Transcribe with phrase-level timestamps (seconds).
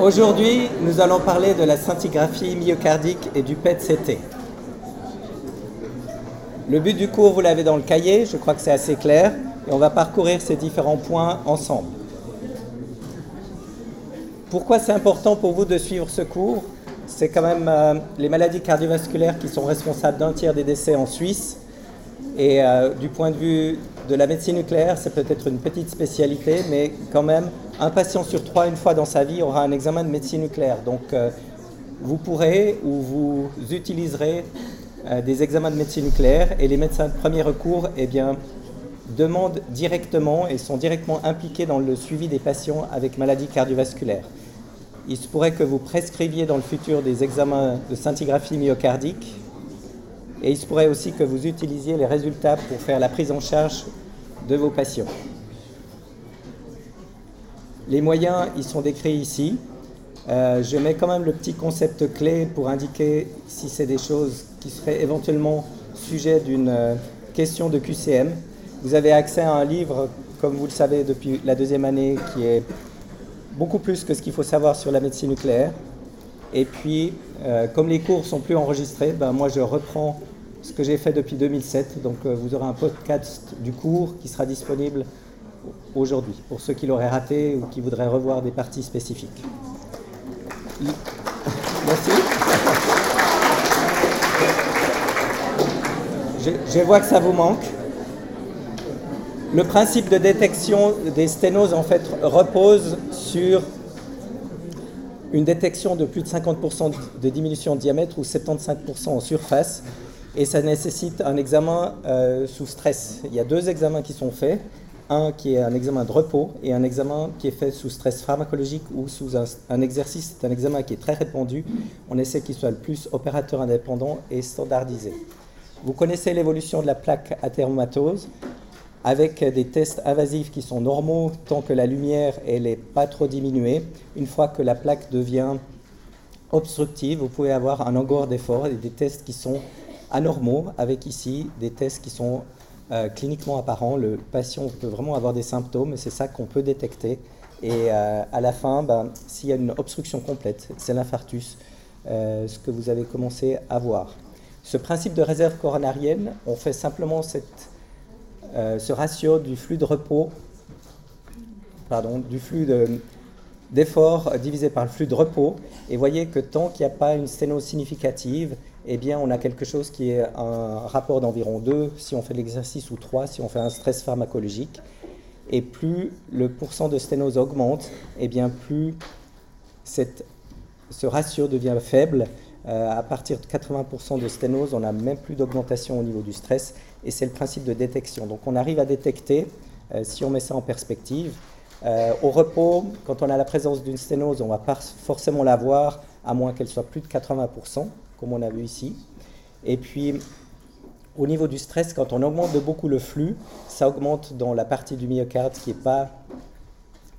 [0.00, 4.18] Aujourd'hui, nous allons parler de la scintigraphie myocardique et du PET-CT.
[6.70, 9.32] Le but du cours, vous l'avez dans le cahier, je crois que c'est assez clair,
[9.66, 11.88] et on va parcourir ces différents points ensemble.
[14.50, 16.62] Pourquoi c'est important pour vous de suivre ce cours?
[17.08, 21.06] C'est quand même euh, les maladies cardiovasculaires qui sont responsables d'un tiers des décès en
[21.06, 21.56] Suisse.
[22.36, 23.78] Et euh, du point de vue
[24.08, 28.42] de la médecine nucléaire, c'est peut-être une petite spécialité, mais quand même, un patient sur
[28.42, 30.78] trois, une fois dans sa vie, aura un examen de médecine nucléaire.
[30.84, 31.30] Donc, euh,
[32.00, 34.44] vous pourrez ou vous utiliserez
[35.24, 38.08] des examens de médecine nucléaire et les médecins de premier recours, eh
[39.16, 44.24] demandent directement et sont directement impliqués dans le suivi des patients avec maladies cardiovasculaires.
[45.08, 49.34] Il se pourrait que vous prescriviez dans le futur des examens de scintigraphie myocardique
[50.42, 53.40] et il se pourrait aussi que vous utilisiez les résultats pour faire la prise en
[53.40, 53.84] charge
[54.48, 55.06] de vos patients.
[57.88, 59.58] Les moyens, ils sont décrits ici.
[60.28, 64.44] Euh, je mets quand même le petit concept clé pour indiquer si c'est des choses
[64.60, 65.64] qui seraient éventuellement
[65.94, 66.94] sujet d'une euh,
[67.32, 68.30] question de QCM.
[68.82, 70.08] Vous avez accès à un livre,
[70.40, 72.62] comme vous le savez depuis la deuxième année, qui est
[73.54, 75.72] beaucoup plus que ce qu'il faut savoir sur la médecine nucléaire.
[76.52, 77.12] Et puis,
[77.44, 80.18] euh, comme les cours sont plus enregistrés, ben moi je reprends
[80.62, 82.02] ce que j'ai fait depuis 2007.
[82.02, 85.04] Donc euh, vous aurez un podcast du cours qui sera disponible
[85.94, 89.42] aujourd'hui pour ceux qui l'auraient raté ou qui voudraient revoir des parties spécifiques.
[90.80, 92.10] Merci.
[96.40, 97.64] Je, je vois que ça vous manque.
[99.54, 103.62] Le principe de détection des sténoses en fait repose sur
[105.32, 109.82] une détection de plus de 50% de diminution de diamètre ou 75% en surface
[110.36, 113.22] et ça nécessite un examen euh, sous stress.
[113.24, 114.60] Il y a deux examens qui sont faits,
[115.10, 118.22] un qui est un examen de repos et un examen qui est fait sous stress
[118.22, 120.36] pharmacologique ou sous un, un exercice.
[120.38, 121.64] C'est un examen qui est très répandu.
[122.10, 125.12] On essaie qu'il soit le plus opérateur indépendant et standardisé.
[125.84, 128.28] Vous connaissez l'évolution de la plaque athéromatose
[129.08, 133.82] avec des tests invasifs qui sont normaux tant que la lumière n'est pas trop diminuée.
[134.16, 135.54] Une fois que la plaque devient
[136.52, 139.62] obstructive, vous pouvez avoir un engor d'effort et des tests qui sont
[140.10, 142.42] anormaux, avec ici des tests qui sont
[142.92, 143.96] euh, cliniquement apparents.
[143.96, 147.18] Le patient peut vraiment avoir des symptômes, c'est ça qu'on peut détecter.
[147.62, 151.56] Et euh, à la fin, ben, s'il y a une obstruction complète, c'est l'infarctus,
[152.08, 154.14] euh, ce que vous avez commencé à voir.
[154.62, 157.70] Ce principe de réserve coronarienne, on fait simplement cette
[158.54, 160.30] euh, ce ratio du flux de repos,
[161.88, 162.66] pardon, du flux
[163.70, 165.56] d'effort divisé par le flux de repos.
[165.90, 168.56] Et voyez que tant qu'il n'y a pas une sténose significative,
[168.86, 172.34] eh bien, on a quelque chose qui est un rapport d'environ 2 si on fait
[172.34, 174.80] l'exercice ou 3 si on fait un stress pharmacologique.
[175.50, 178.94] Et plus le pourcent de sténose augmente, eh bien, plus
[179.84, 180.24] cette,
[180.90, 182.26] ce ratio devient faible.
[182.66, 186.32] Euh, à partir de 80% de sténose, on n'a même plus d'augmentation au niveau du
[186.32, 188.26] stress et c'est le principe de détection.
[188.26, 189.46] Donc on arrive à détecter,
[189.94, 191.32] euh, si on met ça en perspective,
[191.84, 195.56] euh, au repos, quand on a la présence d'une sténose, on va pas forcément la
[195.56, 197.88] voir, à moins qu'elle soit plus de 80%,
[198.18, 198.96] comme on a vu ici.
[199.64, 200.14] Et puis,
[201.16, 203.36] au niveau du stress, quand on augmente de beaucoup le flux,
[203.68, 206.10] ça augmente dans la partie du myocarde qui n'est pas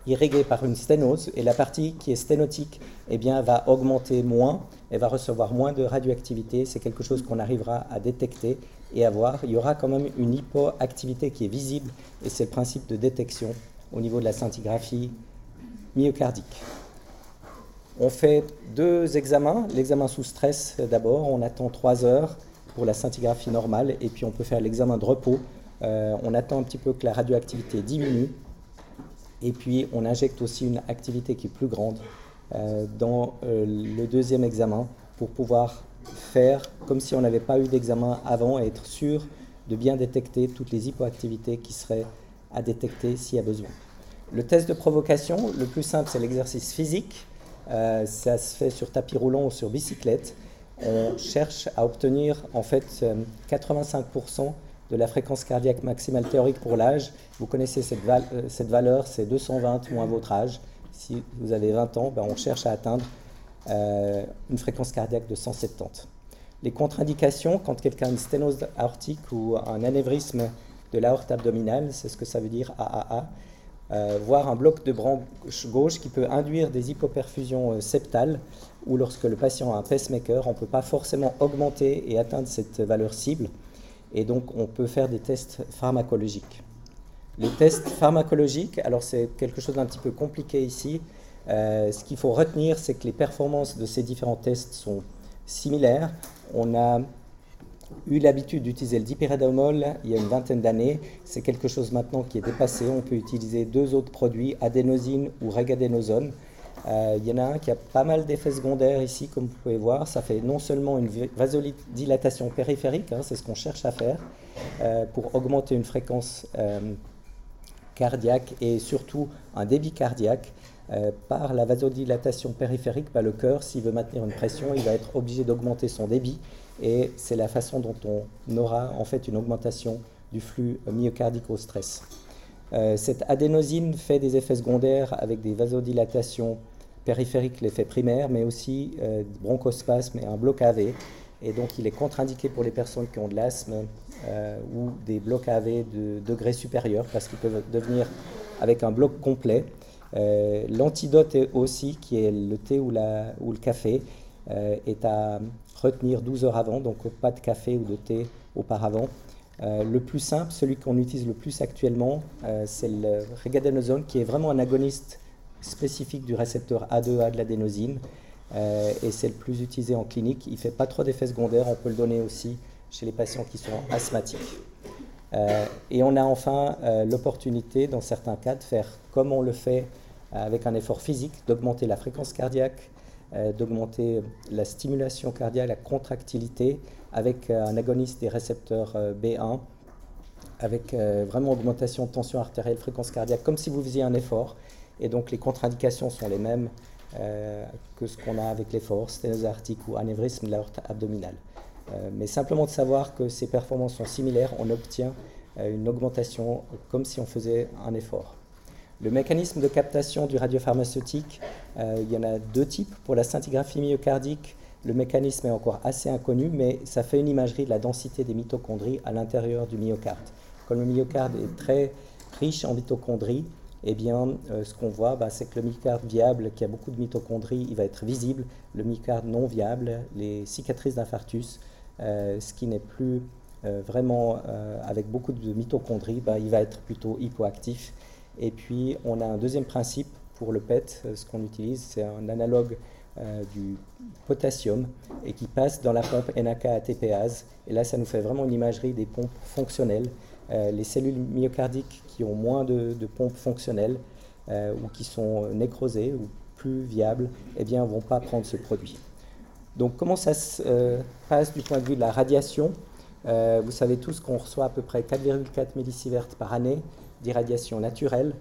[0.07, 4.61] irriguée par une sténose, et la partie qui est sténotique eh bien, va augmenter moins,
[4.91, 6.65] elle va recevoir moins de radioactivité.
[6.65, 8.57] C'est quelque chose qu'on arrivera à détecter
[8.93, 9.11] et à.
[9.43, 11.91] Il y aura quand même une hypoactivité qui est visible,
[12.25, 13.53] et c'est le principe de détection
[13.93, 15.11] au niveau de la scintigraphie
[15.95, 16.61] myocardique.
[17.99, 18.43] On fait
[18.75, 19.67] deux examens.
[19.73, 22.37] L'examen sous stress d'abord, on attend trois heures
[22.75, 25.39] pour la scintigraphie normale, et puis on peut faire l'examen de repos.
[25.81, 28.29] Euh, on attend un petit peu que la radioactivité diminue,
[29.41, 31.97] et puis on injecte aussi une activité qui est plus grande
[32.55, 37.67] euh, dans euh, le deuxième examen pour pouvoir faire comme si on n'avait pas eu
[37.67, 39.25] d'examen avant et être sûr
[39.69, 42.05] de bien détecter toutes les hypoactivités qui seraient
[42.53, 43.69] à détecter s'il y a besoin.
[44.31, 47.25] Le test de provocation, le plus simple, c'est l'exercice physique.
[47.69, 50.35] Euh, ça se fait sur tapis roulant ou sur bicyclette.
[50.85, 52.85] On cherche à obtenir en fait
[53.49, 54.53] 85%
[54.91, 57.11] de la fréquence cardiaque maximale théorique pour l'âge.
[57.39, 60.61] Vous connaissez cette, euh, cette valeur, c'est 220 moins votre âge.
[60.91, 63.05] Si vous avez 20 ans, ben on cherche à atteindre
[63.69, 66.07] euh, une fréquence cardiaque de 170.
[66.63, 70.49] Les contre-indications, quand quelqu'un a une sténose aortique ou un anévrisme
[70.93, 73.29] de l'aorte abdominale, c'est ce que ça veut dire AAA,
[73.91, 78.39] euh, voire un bloc de branche gauche qui peut induire des hypoperfusions euh, septales,
[78.85, 82.47] ou lorsque le patient a un pacemaker, on ne peut pas forcément augmenter et atteindre
[82.47, 83.49] cette valeur cible,
[84.13, 86.63] et donc on peut faire des tests pharmacologiques.
[87.37, 91.01] Les tests pharmacologiques, alors c'est quelque chose d'un petit peu compliqué ici,
[91.49, 95.03] ce qu'il faut retenir, c'est que les performances de ces différents tests sont
[95.45, 96.13] similaires.
[96.53, 97.01] On a
[98.07, 100.99] eu l'habitude d'utiliser le dipyridamol il y a une vingtaine d'années.
[101.25, 102.85] C'est quelque chose maintenant qui est dépassé.
[102.87, 106.31] On peut utiliser deux autres produits, adénosine ou regadénosone.
[106.87, 109.55] Euh, il y en a un qui a pas mal d'effets secondaires ici, comme vous
[109.63, 110.07] pouvez voir.
[110.07, 114.19] Ça fait non seulement une vasodilatation périphérique, hein, c'est ce qu'on cherche à faire,
[114.81, 116.93] euh, pour augmenter une fréquence euh,
[117.95, 120.53] cardiaque et surtout un débit cardiaque.
[121.27, 125.15] Par la vasodilatation périphérique, bah, le cœur, s'il veut maintenir une pression, il va être
[125.15, 126.39] obligé d'augmenter son débit
[126.81, 129.99] et c'est la façon dont on aura en fait une augmentation
[130.31, 132.03] du flux myocardique au stress.
[132.73, 136.57] Euh, cette adénosine fait des effets secondaires avec des vasodilatations
[137.03, 140.93] périphériques, l'effet primaire, mais aussi euh, bronchospasme et un bloc AV.
[141.41, 143.85] Et donc il est contre-indiqué pour les personnes qui ont de l'asthme
[144.27, 148.07] euh, ou des blocs AV de degré supérieur parce qu'ils peuvent devenir
[148.61, 149.65] avec un bloc complet.
[150.13, 154.01] L'antidote aussi, qui est le thé ou, le café,
[154.49, 155.39] est à
[155.81, 159.09] retenir 12 heures avant, donc pas de café ou de thé auparavant.
[159.61, 164.19] Euh, le plus simple, celui qu'on utilise le plus actuellement, euh, c'est le regadénosone, qui
[164.19, 165.19] est vraiment un agoniste
[165.61, 167.99] spécifique du récepteur A2A de l'adénosine.
[168.55, 170.47] Euh, et c'est le plus utilisé en clinique.
[170.47, 171.67] Il ne fait pas trop d'effets secondaires.
[171.67, 172.57] On peut le donner aussi
[172.89, 174.39] chez les patients qui sont asthmatiques.
[175.91, 179.85] Et on a enfin l'opportunité, dans certains cas, de faire comme on le fait
[180.31, 182.89] avec un effort physique, d'augmenter la fréquence cardiaque,
[183.35, 186.79] euh, d'augmenter la stimulation cardiaque, la contractilité,
[187.13, 189.59] avec euh, un agoniste des récepteurs euh, B1,
[190.61, 194.57] avec vraiment augmentation de tension artérielle, fréquence cardiaque, comme si vous faisiez un effort.
[194.99, 196.67] Et donc les contre-indications sont les mêmes
[197.95, 199.47] que ce qu'on a avec l'effort, sténose
[199.87, 201.35] ou anévrisme de l'aorte abdominale.
[202.13, 205.13] Mais simplement de savoir que ces performances sont similaires, on obtient
[205.57, 208.35] une augmentation comme si on faisait un effort.
[209.01, 211.39] Le mécanisme de captation du radiopharmaceutique,
[211.77, 212.93] euh, il y en a deux types.
[213.05, 217.63] Pour la scintigraphie myocardique, le mécanisme est encore assez inconnu, mais ça fait une imagerie
[217.63, 220.17] de la densité des mitochondries à l'intérieur du myocarde.
[220.67, 221.93] Comme le myocarde est très
[222.41, 223.45] riche en mitochondries,
[223.85, 226.91] eh bien, euh, ce qu'on voit, bah, c'est que le myocarde viable, qui a beaucoup
[226.91, 228.43] de mitochondries, il va être visible.
[228.75, 231.68] Le myocarde non viable, les cicatrices d'infarctus, euh,
[231.99, 233.21] ce qui n'est plus
[233.63, 234.41] vraiment
[234.83, 237.93] avec beaucoup de mitochondries, bah, il va être plutôt hypoactif.
[238.39, 241.03] Et puis, on a un deuxième principe pour le PET.
[241.13, 242.77] Ce qu'on utilise, c'est un analogue
[243.19, 243.75] euh, du
[244.27, 244.87] potassium
[245.25, 247.45] et qui passe dans la pompe NAK-ATPase.
[247.67, 250.09] Et là, ça nous fait vraiment une imagerie des pompes fonctionnelles.
[250.51, 253.97] Euh, les cellules myocardiques qui ont moins de, pompes fonctionnelles
[254.47, 258.97] euh, ou qui sont nécrosées ou plus viables, eh bien, vont pas prendre ce produit.
[259.75, 260.99] Donc, comment ça se
[261.29, 262.71] passe du point de vue de la radiation
[263.25, 266.79] Vous savez tous qu'on reçoit à peu près 4,4 millisieverts par année
[267.21, 268.33] d'irradiation naturelle.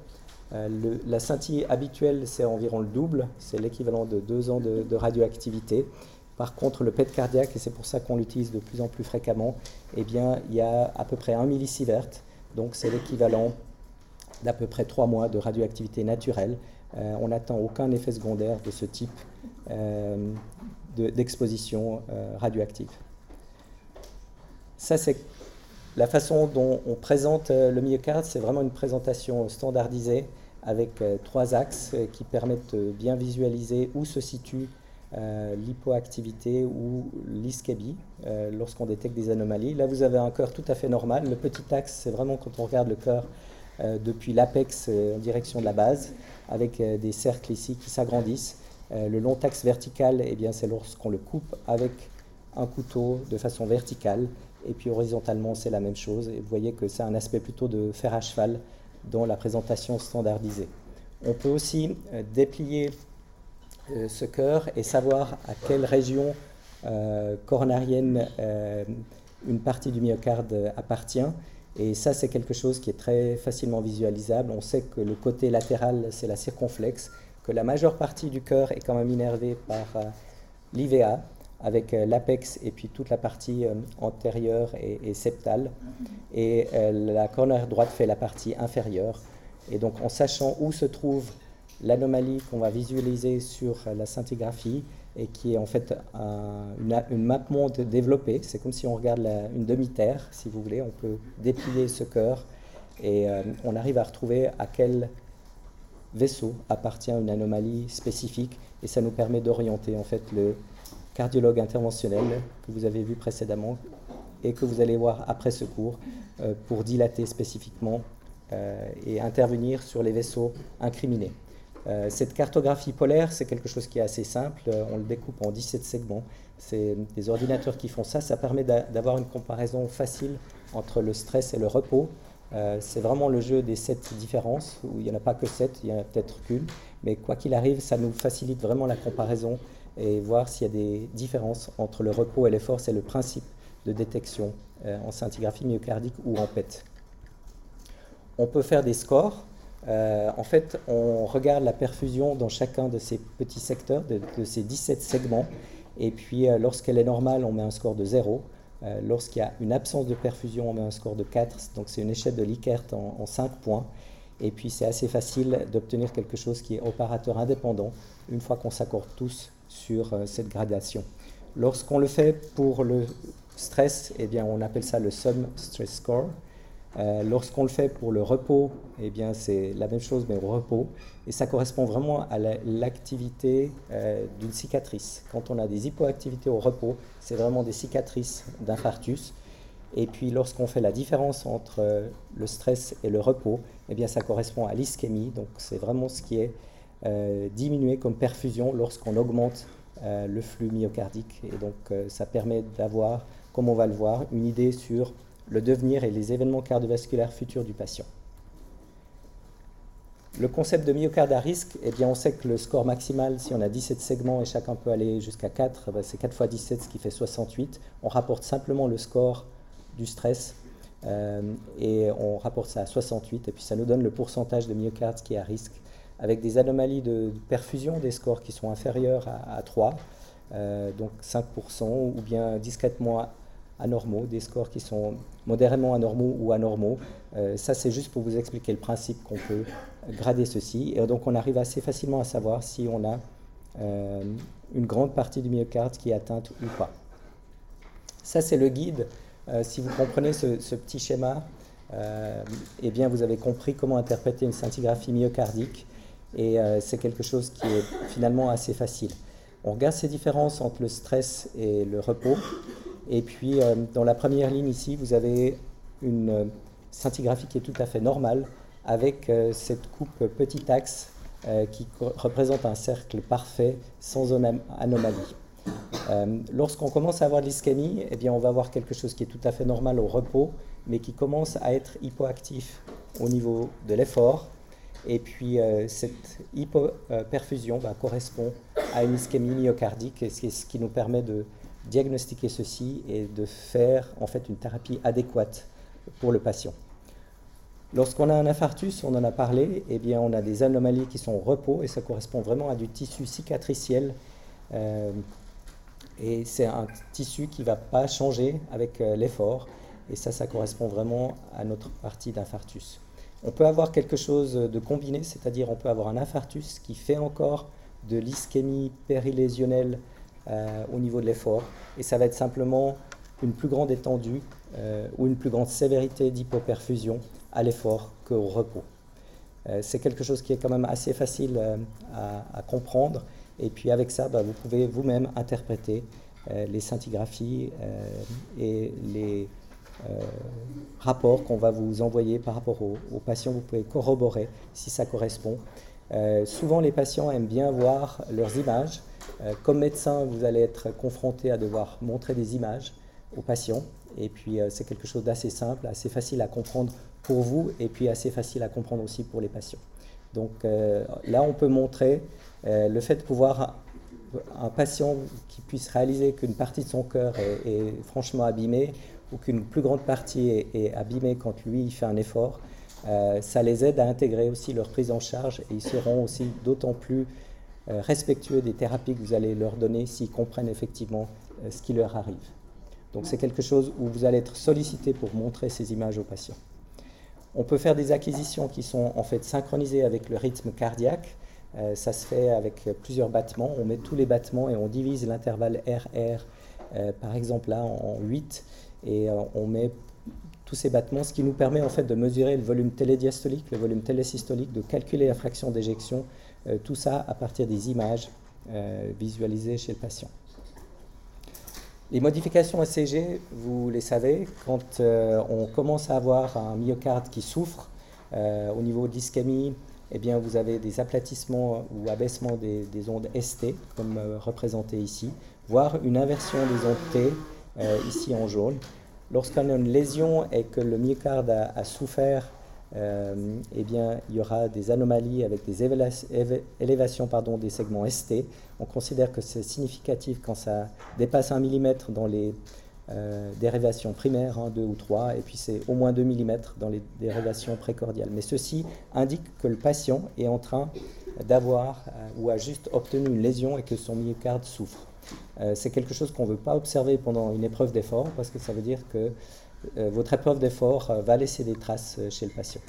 [0.52, 5.86] Euh, la scintille habituelle, c'est environ le double, c'est l'équivalent de deux ans de, radioactivité.
[6.36, 9.04] Par contre, le PET cardiaque, et c'est pour ça qu'on l'utilise de plus en plus
[9.04, 9.56] fréquemment,
[9.96, 12.08] eh bien, il y a à peu près 1 millisievert,
[12.54, 13.52] donc c'est l'équivalent
[14.44, 16.56] d'à peu près trois mois de radioactivité naturelle.
[16.96, 19.10] Euh, on n'attend aucun effet secondaire de ce type
[19.70, 20.32] euh,
[21.00, 22.02] d'exposition
[22.38, 22.90] radioactive.
[24.78, 25.16] Ça, c'est
[25.98, 30.26] la façon dont on présente euh, le myocarde, c'est vraiment une présentation standardisée
[30.62, 34.68] avec euh, trois axes euh, qui permettent de bien visualiser où se situe
[35.56, 37.96] l'hypoactivité ou l'ischémie
[38.52, 39.72] lorsqu'on détecte des anomalies.
[39.72, 41.26] Là, vous avez un cœur tout à fait normal.
[41.30, 43.24] Le petit axe, c'est vraiment quand on regarde le cœur
[44.04, 46.12] depuis l'apex en direction de la base,
[46.50, 48.57] avec des cercles ici qui s'agrandissent.
[48.90, 51.92] Le long axe vertical, eh c'est lorsqu'on le coupe avec
[52.56, 54.28] un couteau de façon verticale
[54.66, 56.28] et puis horizontalement, c'est la même chose.
[56.28, 58.60] Et vous voyez que c'est un aspect plutôt de fer à cheval
[59.10, 60.68] dans la présentation standardisée.
[61.24, 62.90] On peut aussi euh, déplier
[63.90, 66.34] euh, ce cœur et savoir à quelle région
[66.84, 68.28] euh, coronarienne
[69.46, 71.26] une partie du myocarde appartient.
[71.78, 74.50] Et ça, c'est quelque chose qui est très facilement visualisable.
[74.50, 77.12] On sait que le côté latéral, c'est la circonflexe,
[77.48, 79.86] que la majeure partie du cœur est quand même innervée par
[80.74, 81.20] l'IVA,
[81.60, 85.70] avec euh, l'apex et puis toute la partie euh, antérieure et, septale.
[86.34, 89.20] Et euh, la coronaire droite fait la partie inférieure.
[89.70, 91.30] Et donc en sachant où se trouve
[91.82, 94.84] l'anomalie qu'on va visualiser sur la scintigraphie
[95.16, 99.26] et qui est en fait une, une, map monde développée, c'est comme si on regarde
[99.54, 102.46] une demi-terre, si vous voulez, on peut déplier ce cœur
[103.02, 103.28] et
[103.64, 105.08] on arrive à retrouver à quel
[106.14, 110.54] vaisseau appartient une anomalie spécifique et ça nous permet d'orienter en fait le,
[111.18, 112.22] cardiologue interventionnel
[112.64, 113.76] que vous avez vu précédemment
[114.44, 115.98] et que vous allez voir après ce cours
[116.40, 118.02] euh, pour dilater spécifiquement
[118.52, 121.32] euh, et intervenir sur les vaisseaux incriminés.
[122.08, 124.62] cette cartographie polaire, c'est quelque chose qui est assez simple.
[124.92, 126.22] On le découpe en 17 segments.
[126.58, 128.20] C'est des ordinateurs qui font ça.
[128.20, 130.36] Ça permet d'avoir une comparaison facile
[130.74, 132.10] entre le stress et le repos.
[132.80, 135.80] C'est vraiment le jeu des sept différences, où il n'y en a pas que sept,
[135.84, 136.66] il y en a peut-être qu'une.
[137.04, 139.58] Mais quoi qu'il arrive, ça nous facilite vraiment la comparaison
[139.98, 142.80] et voir s'il y a des différences entre le repos et l'effort.
[142.80, 143.44] C'est le principe
[143.84, 144.52] de détection
[144.84, 146.84] euh, en scintigraphie myocardique ou en PET.
[148.38, 149.44] On peut faire des scores.
[149.88, 154.62] Euh, en fait, on regarde la perfusion dans chacun de ces petits secteurs, de, ces
[154.62, 155.46] 17 segments.
[155.98, 158.42] Et puis, euh, lorsqu'elle est normale, on met un score de 0.
[159.02, 161.72] Lorsqu'il y a une absence de perfusion, on met un score de 4.
[161.74, 163.84] Donc, c'est une échelle de Likert en, en 5 points.
[164.40, 167.92] Et puis c'est assez facile d'obtenir quelque chose qui est opérateur indépendant
[168.30, 171.04] une fois qu'on s'accorde tous sur euh, cette gradation.
[171.56, 173.06] Lorsqu'on le fait pour le
[173.56, 176.28] stress, eh bien, on appelle ça le Sum Stress Score.
[176.96, 180.48] Euh, lorsqu'on le fait pour le repos, eh bien, c'est la même chose, mais au
[180.48, 180.88] repos.
[181.26, 185.24] Et ça correspond vraiment à l'activité euh, d'une cicatrice.
[185.30, 189.34] Quand on a des hypoactivités au repos, c'est vraiment des cicatrices d'infarctus.
[189.96, 194.06] Et puis lorsqu'on fait la différence entre euh, le stress et le repos, eh bien
[194.06, 195.30] ça correspond à l'ischémie.
[195.34, 196.52] Donc c'est vraiment ce qui est
[197.54, 199.68] diminué comme perfusion lorsqu'on augmente
[200.02, 201.40] le flux myocardique.
[201.44, 205.12] Et donc ça permet d'avoir, comme on va le voir, une idée sur
[205.50, 208.04] le devenir et les événements cardiovasculaires futurs du patient.
[210.38, 213.54] Le concept de myocarde à risque, eh bien on sait que le score maximal, si
[213.54, 216.82] on a 17 segments et chacun peut aller jusqu'à 4, eh c'est 4 fois 17,
[216.82, 217.80] ce qui fait 68.
[218.04, 219.46] On rapporte simplement le score
[219.96, 220.54] du stress.
[221.06, 224.74] Euh, et on rapporte ça à 68, et puis ça nous donne le pourcentage de
[224.74, 225.80] myocarde qui est à risque,
[226.18, 229.94] avec des anomalies de, perfusion, des scores qui sont inférieurs à, 3,
[230.54, 233.28] euh, donc 5%, ou bien discrètement
[233.78, 235.14] anormaux, des scores qui sont
[235.46, 236.98] modérément anormaux ou anormaux.
[237.36, 239.64] Euh, ça, c'est juste pour vous expliquer le principe qu'on peut
[240.16, 240.94] grader ceci.
[240.96, 243.18] Et donc, on arrive assez facilement à savoir si on a
[244.74, 246.90] une grande partie du myocarde qui est atteinte ou pas.
[248.24, 249.06] Ça, c'est le guide
[249.50, 251.42] euh, si vous comprenez ce, petit schéma,
[251.94, 252.42] euh,
[252.82, 255.86] eh bien vous avez compris comment interpréter une scintigraphie myocardique
[256.36, 259.12] et euh, c'est quelque chose qui est finalement assez facile.
[259.64, 262.36] On regarde ces différences entre le stress et le repos
[263.10, 263.60] et puis
[263.94, 265.58] dans la première ligne ici, vous avez
[266.02, 266.50] une
[266.90, 268.46] scintigraphie qui est tout à fait normale
[268.84, 271.10] avec cette coupe petit axe
[271.72, 274.32] qui représente un cercle parfait sans
[274.78, 275.34] anomalie.
[276.10, 279.24] Euh, lorsqu'on commence à avoir de l'ischémie, eh bien, on va avoir quelque chose qui
[279.24, 280.52] est tout à fait normal au repos,
[280.86, 282.82] mais qui commence à être hypoactif
[283.20, 284.48] au niveau de l'effort.
[285.06, 288.52] Et puis, euh, cette hypoperfusion va correspond
[288.94, 291.44] à une ischémie myocardique, ce qui nous permet de
[291.90, 295.66] diagnostiquer ceci et de faire en fait une thérapie adéquate
[296.20, 296.72] pour le patient.
[297.94, 301.16] Lorsqu'on a un infarctus, on en a parlé, eh bien, on a des anomalies qui
[301.16, 304.14] sont au repos, et ça correspond vraiment à du tissu cicatriciel.
[304.74, 305.10] Euh,
[306.20, 309.66] et c'est un tissu qui ne va pas changer avec euh, l'effort.
[310.12, 313.00] Et ça, ça correspond vraiment à notre partie d'infarctus.
[313.42, 317.18] On peut avoir quelque chose de combiné, c'est-à-dire on peut avoir un infarctus qui fait
[317.18, 317.68] encore
[318.10, 319.98] de l'ischémie périlésionnelle
[320.48, 321.62] euh, au niveau de l'effort.
[321.98, 322.96] Et ça va être simplement
[323.42, 324.40] une plus grande étendue
[324.76, 327.20] euh, ou une plus grande sévérité d'hypoperfusion
[327.52, 328.82] à l'effort qu'au repos.
[329.80, 331.58] c'est quelque chose qui est quand même assez facile
[332.14, 333.24] à comprendre
[333.60, 336.04] et puis avec ça, bah, vous pouvez vous-même interpréter
[336.50, 338.22] euh, les scintigraphies euh,
[338.58, 339.48] et les
[340.08, 340.20] euh,
[341.00, 343.52] rapports qu'on va vous envoyer par rapport aux, patients.
[343.52, 345.58] Vous pouvez corroborer si ça correspond.
[346.46, 349.02] souvent, les patients aiment bien voir leurs images.
[349.62, 352.92] Comme médecin, vous allez être confronté à devoir montrer des images
[353.36, 353.84] aux patients.
[354.16, 356.92] Et puis, c'est quelque chose d'assez simple, assez facile à comprendre
[357.22, 359.78] pour vous et puis assez facile à comprendre aussi pour les patients.
[360.34, 362.22] Donc là, on peut montrer
[362.66, 363.78] euh, le fait de pouvoir
[364.60, 365.16] un patient
[365.48, 368.92] qui puisse réaliser qu'une partie de son cœur est, franchement abîmée
[369.32, 372.58] ou qu'une plus grande partie est, abîmée quand lui il fait un effort,
[373.06, 376.50] euh, ça les aide à intégrer aussi leur prise en charge et ils seront aussi
[376.64, 377.24] d'autant plus euh,
[377.88, 381.28] respectueux des thérapies que vous allez leur donner s'ils comprennent effectivement
[381.70, 382.36] ce qui leur arrive.
[383.12, 386.56] Donc c'est quelque chose où vous allez être sollicité pour montrer ces images aux patients.
[387.54, 391.36] On peut faire des acquisitions qui sont en fait synchronisées avec le rythme cardiaque.
[391.76, 393.74] Euh, ça se fait avec plusieurs battements.
[393.80, 396.46] On met tous les battements et on divise l'intervalle RR,
[396.94, 398.64] euh, par exemple là, en 8.
[399.06, 399.90] Et euh, on met
[400.64, 403.78] tous ces battements, ce qui nous permet en fait de mesurer le volume télédiastolique, le
[403.78, 406.26] volume télésystolique, de calculer la fraction d'éjection,
[406.84, 408.28] tout ça à partir des images
[409.18, 410.28] visualisées chez le patient.
[412.10, 417.88] Les modifications ECG, vous les savez, quand on commence à avoir un myocarde qui souffre
[418.32, 419.74] au niveau de l'ischémie,
[420.10, 425.30] eh bien, vous avez des aplatissements ou abaissements des, ondes ST, comme euh, représenté ici,
[425.68, 427.32] voire une inversion des ondes T,
[427.78, 428.78] euh, ici en jaune.
[429.30, 432.48] Lorsqu'on a une lésion et que le myocarde a, souffert,
[432.96, 435.82] euh, eh bien, il y aura des anomalies avec des
[436.80, 438.44] élévations pardon, des segments ST.
[438.80, 440.86] On considère que c'est significatif quand ça
[441.18, 442.54] dépasse un millimètre dans les
[443.10, 447.00] euh, dérivations primaires, 2 ou 3, et puis c'est au moins 2 mm dans les
[447.18, 448.28] dérivations précordiales.
[448.30, 450.90] Mais ceci indique que le patient est en train
[451.46, 455.06] d'avoir euh, ou a juste obtenu une lésion et que son myocarde souffre.
[455.60, 458.58] Euh, c'est quelque chose qu'on ne veut pas observer pendant une épreuve d'effort parce que
[458.58, 459.32] ça veut dire que
[459.96, 462.80] votre épreuve d'effort va laisser des traces chez le patient.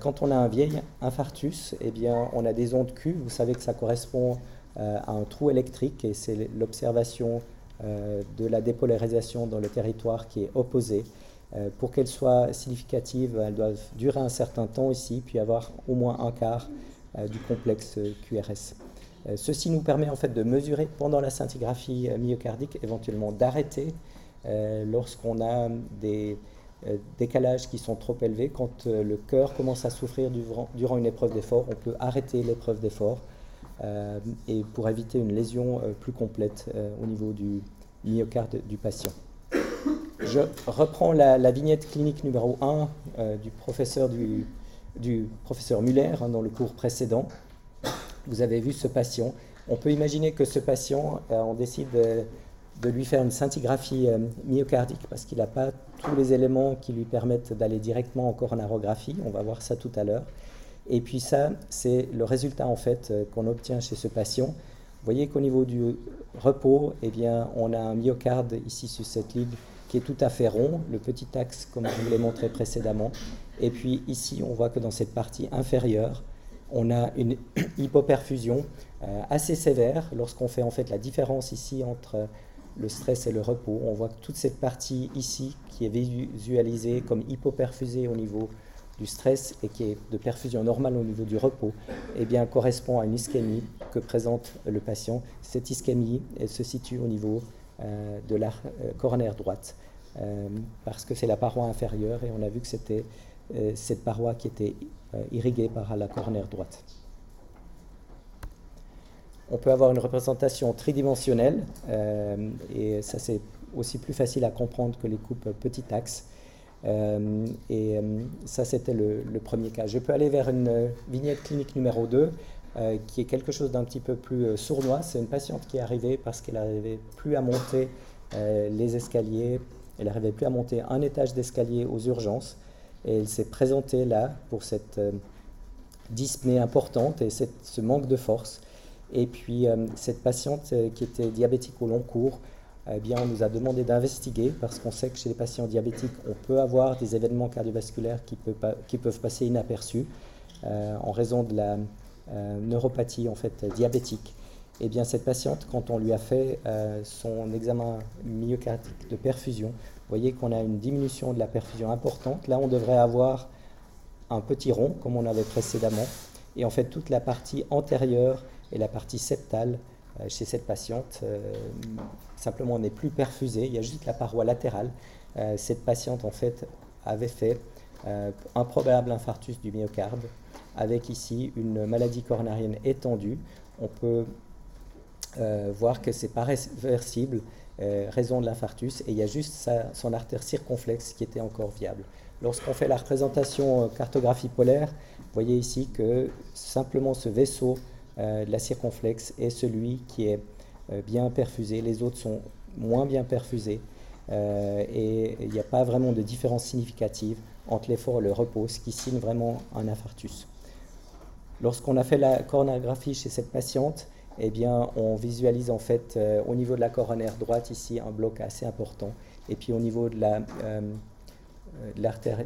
[0.00, 3.16] quand on a un vieil infarctus, eh bien, on a des ondes Q.
[3.22, 4.38] Vous savez que ça correspond
[4.76, 7.42] à un trou électrique et c'est l'observation
[7.82, 11.02] euh, de la dépolarisation dans le territoire qui est opposé.
[11.56, 15.96] Euh, pour qu'elle soit significative, elle doit durer un certain temps ici, puis avoir au
[15.96, 16.68] moins un quart
[17.18, 17.98] euh, du complexe
[18.28, 18.74] QRS.
[19.36, 23.94] Ceci nous permet en fait de mesurer pendant la scintigraphie myocardique, éventuellement d'arrêter
[24.86, 25.68] lorsqu'on a
[26.00, 26.38] des
[27.18, 28.50] décalages qui sont trop élevés.
[28.50, 30.30] Quand le cœur commence à souffrir
[30.74, 33.20] durant une épreuve d'effort, on peut arrêter l'épreuve d'effort
[33.82, 37.60] euh, et pour éviter une lésion euh, plus complète euh, au niveau du
[38.04, 39.10] myocarde du patient.
[40.20, 42.88] Je reprends la, vignette clinique numéro 1
[43.42, 44.46] du professeur, du,
[44.96, 47.28] du professeur Muller hein, dans le cours précédent.
[48.26, 49.34] Vous avez vu ce patient.
[49.68, 51.88] On peut imaginer que ce patient, on décide
[52.82, 54.08] de lui faire une scintigraphie
[54.44, 55.70] myocardique parce qu'il n'a pas
[56.02, 59.16] tous les éléments qui lui permettent d'aller directement en coronarographie.
[59.24, 60.24] On va voir ça tout à l'heure.
[60.88, 64.46] Et puis ça, c'est le résultat en fait euh, qu'on obtient chez ce patient.
[64.46, 65.96] Vous voyez qu'au niveau du
[66.38, 69.54] repos, eh bien, on a un myocarde ici sur cette ligne
[69.88, 73.12] qui est tout à fait rond, le petit axe comme je vous l'ai montré précédemment.
[73.60, 76.22] Et puis ici, on voit que dans cette partie inférieure,
[76.70, 77.36] on a une
[77.78, 78.64] hypoperfusion
[79.02, 82.28] euh, assez sévère lorsqu'on fait en fait la différence ici entre
[82.76, 83.80] le stress et le repos.
[83.84, 88.48] On voit que toute cette partie ici qui est visualisée comme hypoperfusée au niveau
[88.98, 91.72] du stress et qui est de perfusion normale au niveau du repos,
[92.16, 95.22] eh bien, correspond à une ischémie que présente le patient.
[95.42, 97.42] Cette ischémie se situe au niveau
[97.80, 99.74] euh, de la euh, coronaire droite,
[100.20, 100.48] euh,
[100.84, 103.04] parce que c'est la paroi inférieure et on a vu que c'était
[103.74, 104.74] cette paroi qui était
[105.30, 106.82] irriguée par la coronaire droite.
[109.54, 111.62] On peut avoir une représentation tridimensionnelle,
[112.74, 113.40] et ça c'est
[113.76, 116.26] aussi plus facile à comprendre que les coupes petit axe.
[116.86, 119.86] Euh, et euh, ça, c'était le, premier cas.
[119.86, 122.30] Je peux aller vers une vignette clinique numéro 2,
[122.76, 125.02] euh, qui est quelque chose d'un petit peu plus sournois.
[125.02, 127.88] C'est une patiente qui est arrivée parce qu'elle n'arrivait plus à monter
[128.36, 129.60] les escaliers,
[129.96, 132.56] elle n'arrivait plus à monter un étage d'escalier aux urgences.
[133.04, 135.00] Et elle s'est présentée là pour cette
[136.10, 138.60] dyspnée importante et ce manque de force.
[139.14, 142.40] Et puis cette patiente qui était diabétique au long cours,
[142.92, 146.12] eh bien, on nous a demandé d'investiguer parce qu'on sait que chez les patients diabétiques,
[146.28, 150.06] on peut avoir des événements cardiovasculaires qui, peuvent passer inaperçus
[150.64, 151.78] euh, en raison de la
[152.30, 154.34] euh, neuropathie en fait diabétique.
[154.80, 159.14] Et eh bien, cette patiente, quand on lui a fait euh, son examen myocardique de
[159.14, 162.48] perfusion, vous voyez qu'on a une diminution de la perfusion importante.
[162.48, 163.48] Là, on devrait avoir
[164.30, 166.06] un petit rond, comme on avait précédemment.
[166.56, 168.42] Et en fait, toute la partie antérieure
[168.74, 169.78] et la partie septale
[170.20, 171.20] euh, chez cette patiente.
[171.22, 171.52] Euh,
[172.36, 174.90] simplement, n'est plus perfusé, il y a juste la paroi latérale.
[175.36, 176.66] Euh, cette patiente, en fait,
[177.06, 177.60] avait fait
[178.54, 180.20] un probable infarctus du myocarde
[180.76, 183.38] avec ici une maladie coronarienne étendue.
[183.80, 184.26] On peut
[185.78, 187.40] voir que c'est pas réversible,
[187.78, 192.04] raison de l'infarctus, et il y a juste son artère circonflexe qui était encore viable.
[192.42, 197.78] Lorsqu'on fait la représentation cartographie polaire, vous voyez ici que simplement ce vaisseau
[198.18, 200.40] euh, la circonflexe est celui qui est
[200.92, 202.40] euh, bien perfusé, les autres sont
[202.76, 203.80] moins bien perfusés.
[204.30, 207.36] Euh, et il n'y a pas vraiment de différence significative
[207.68, 210.46] entre l'effort et le repos, ce qui signe vraiment un infarctus.
[211.60, 214.06] Lorsqu'on a fait la coronagraphie chez cette patiente,
[214.38, 218.40] eh bien, on visualise en fait au niveau de la coronaire droite ici un bloc
[218.40, 219.12] assez important,
[219.48, 220.40] et puis au niveau de la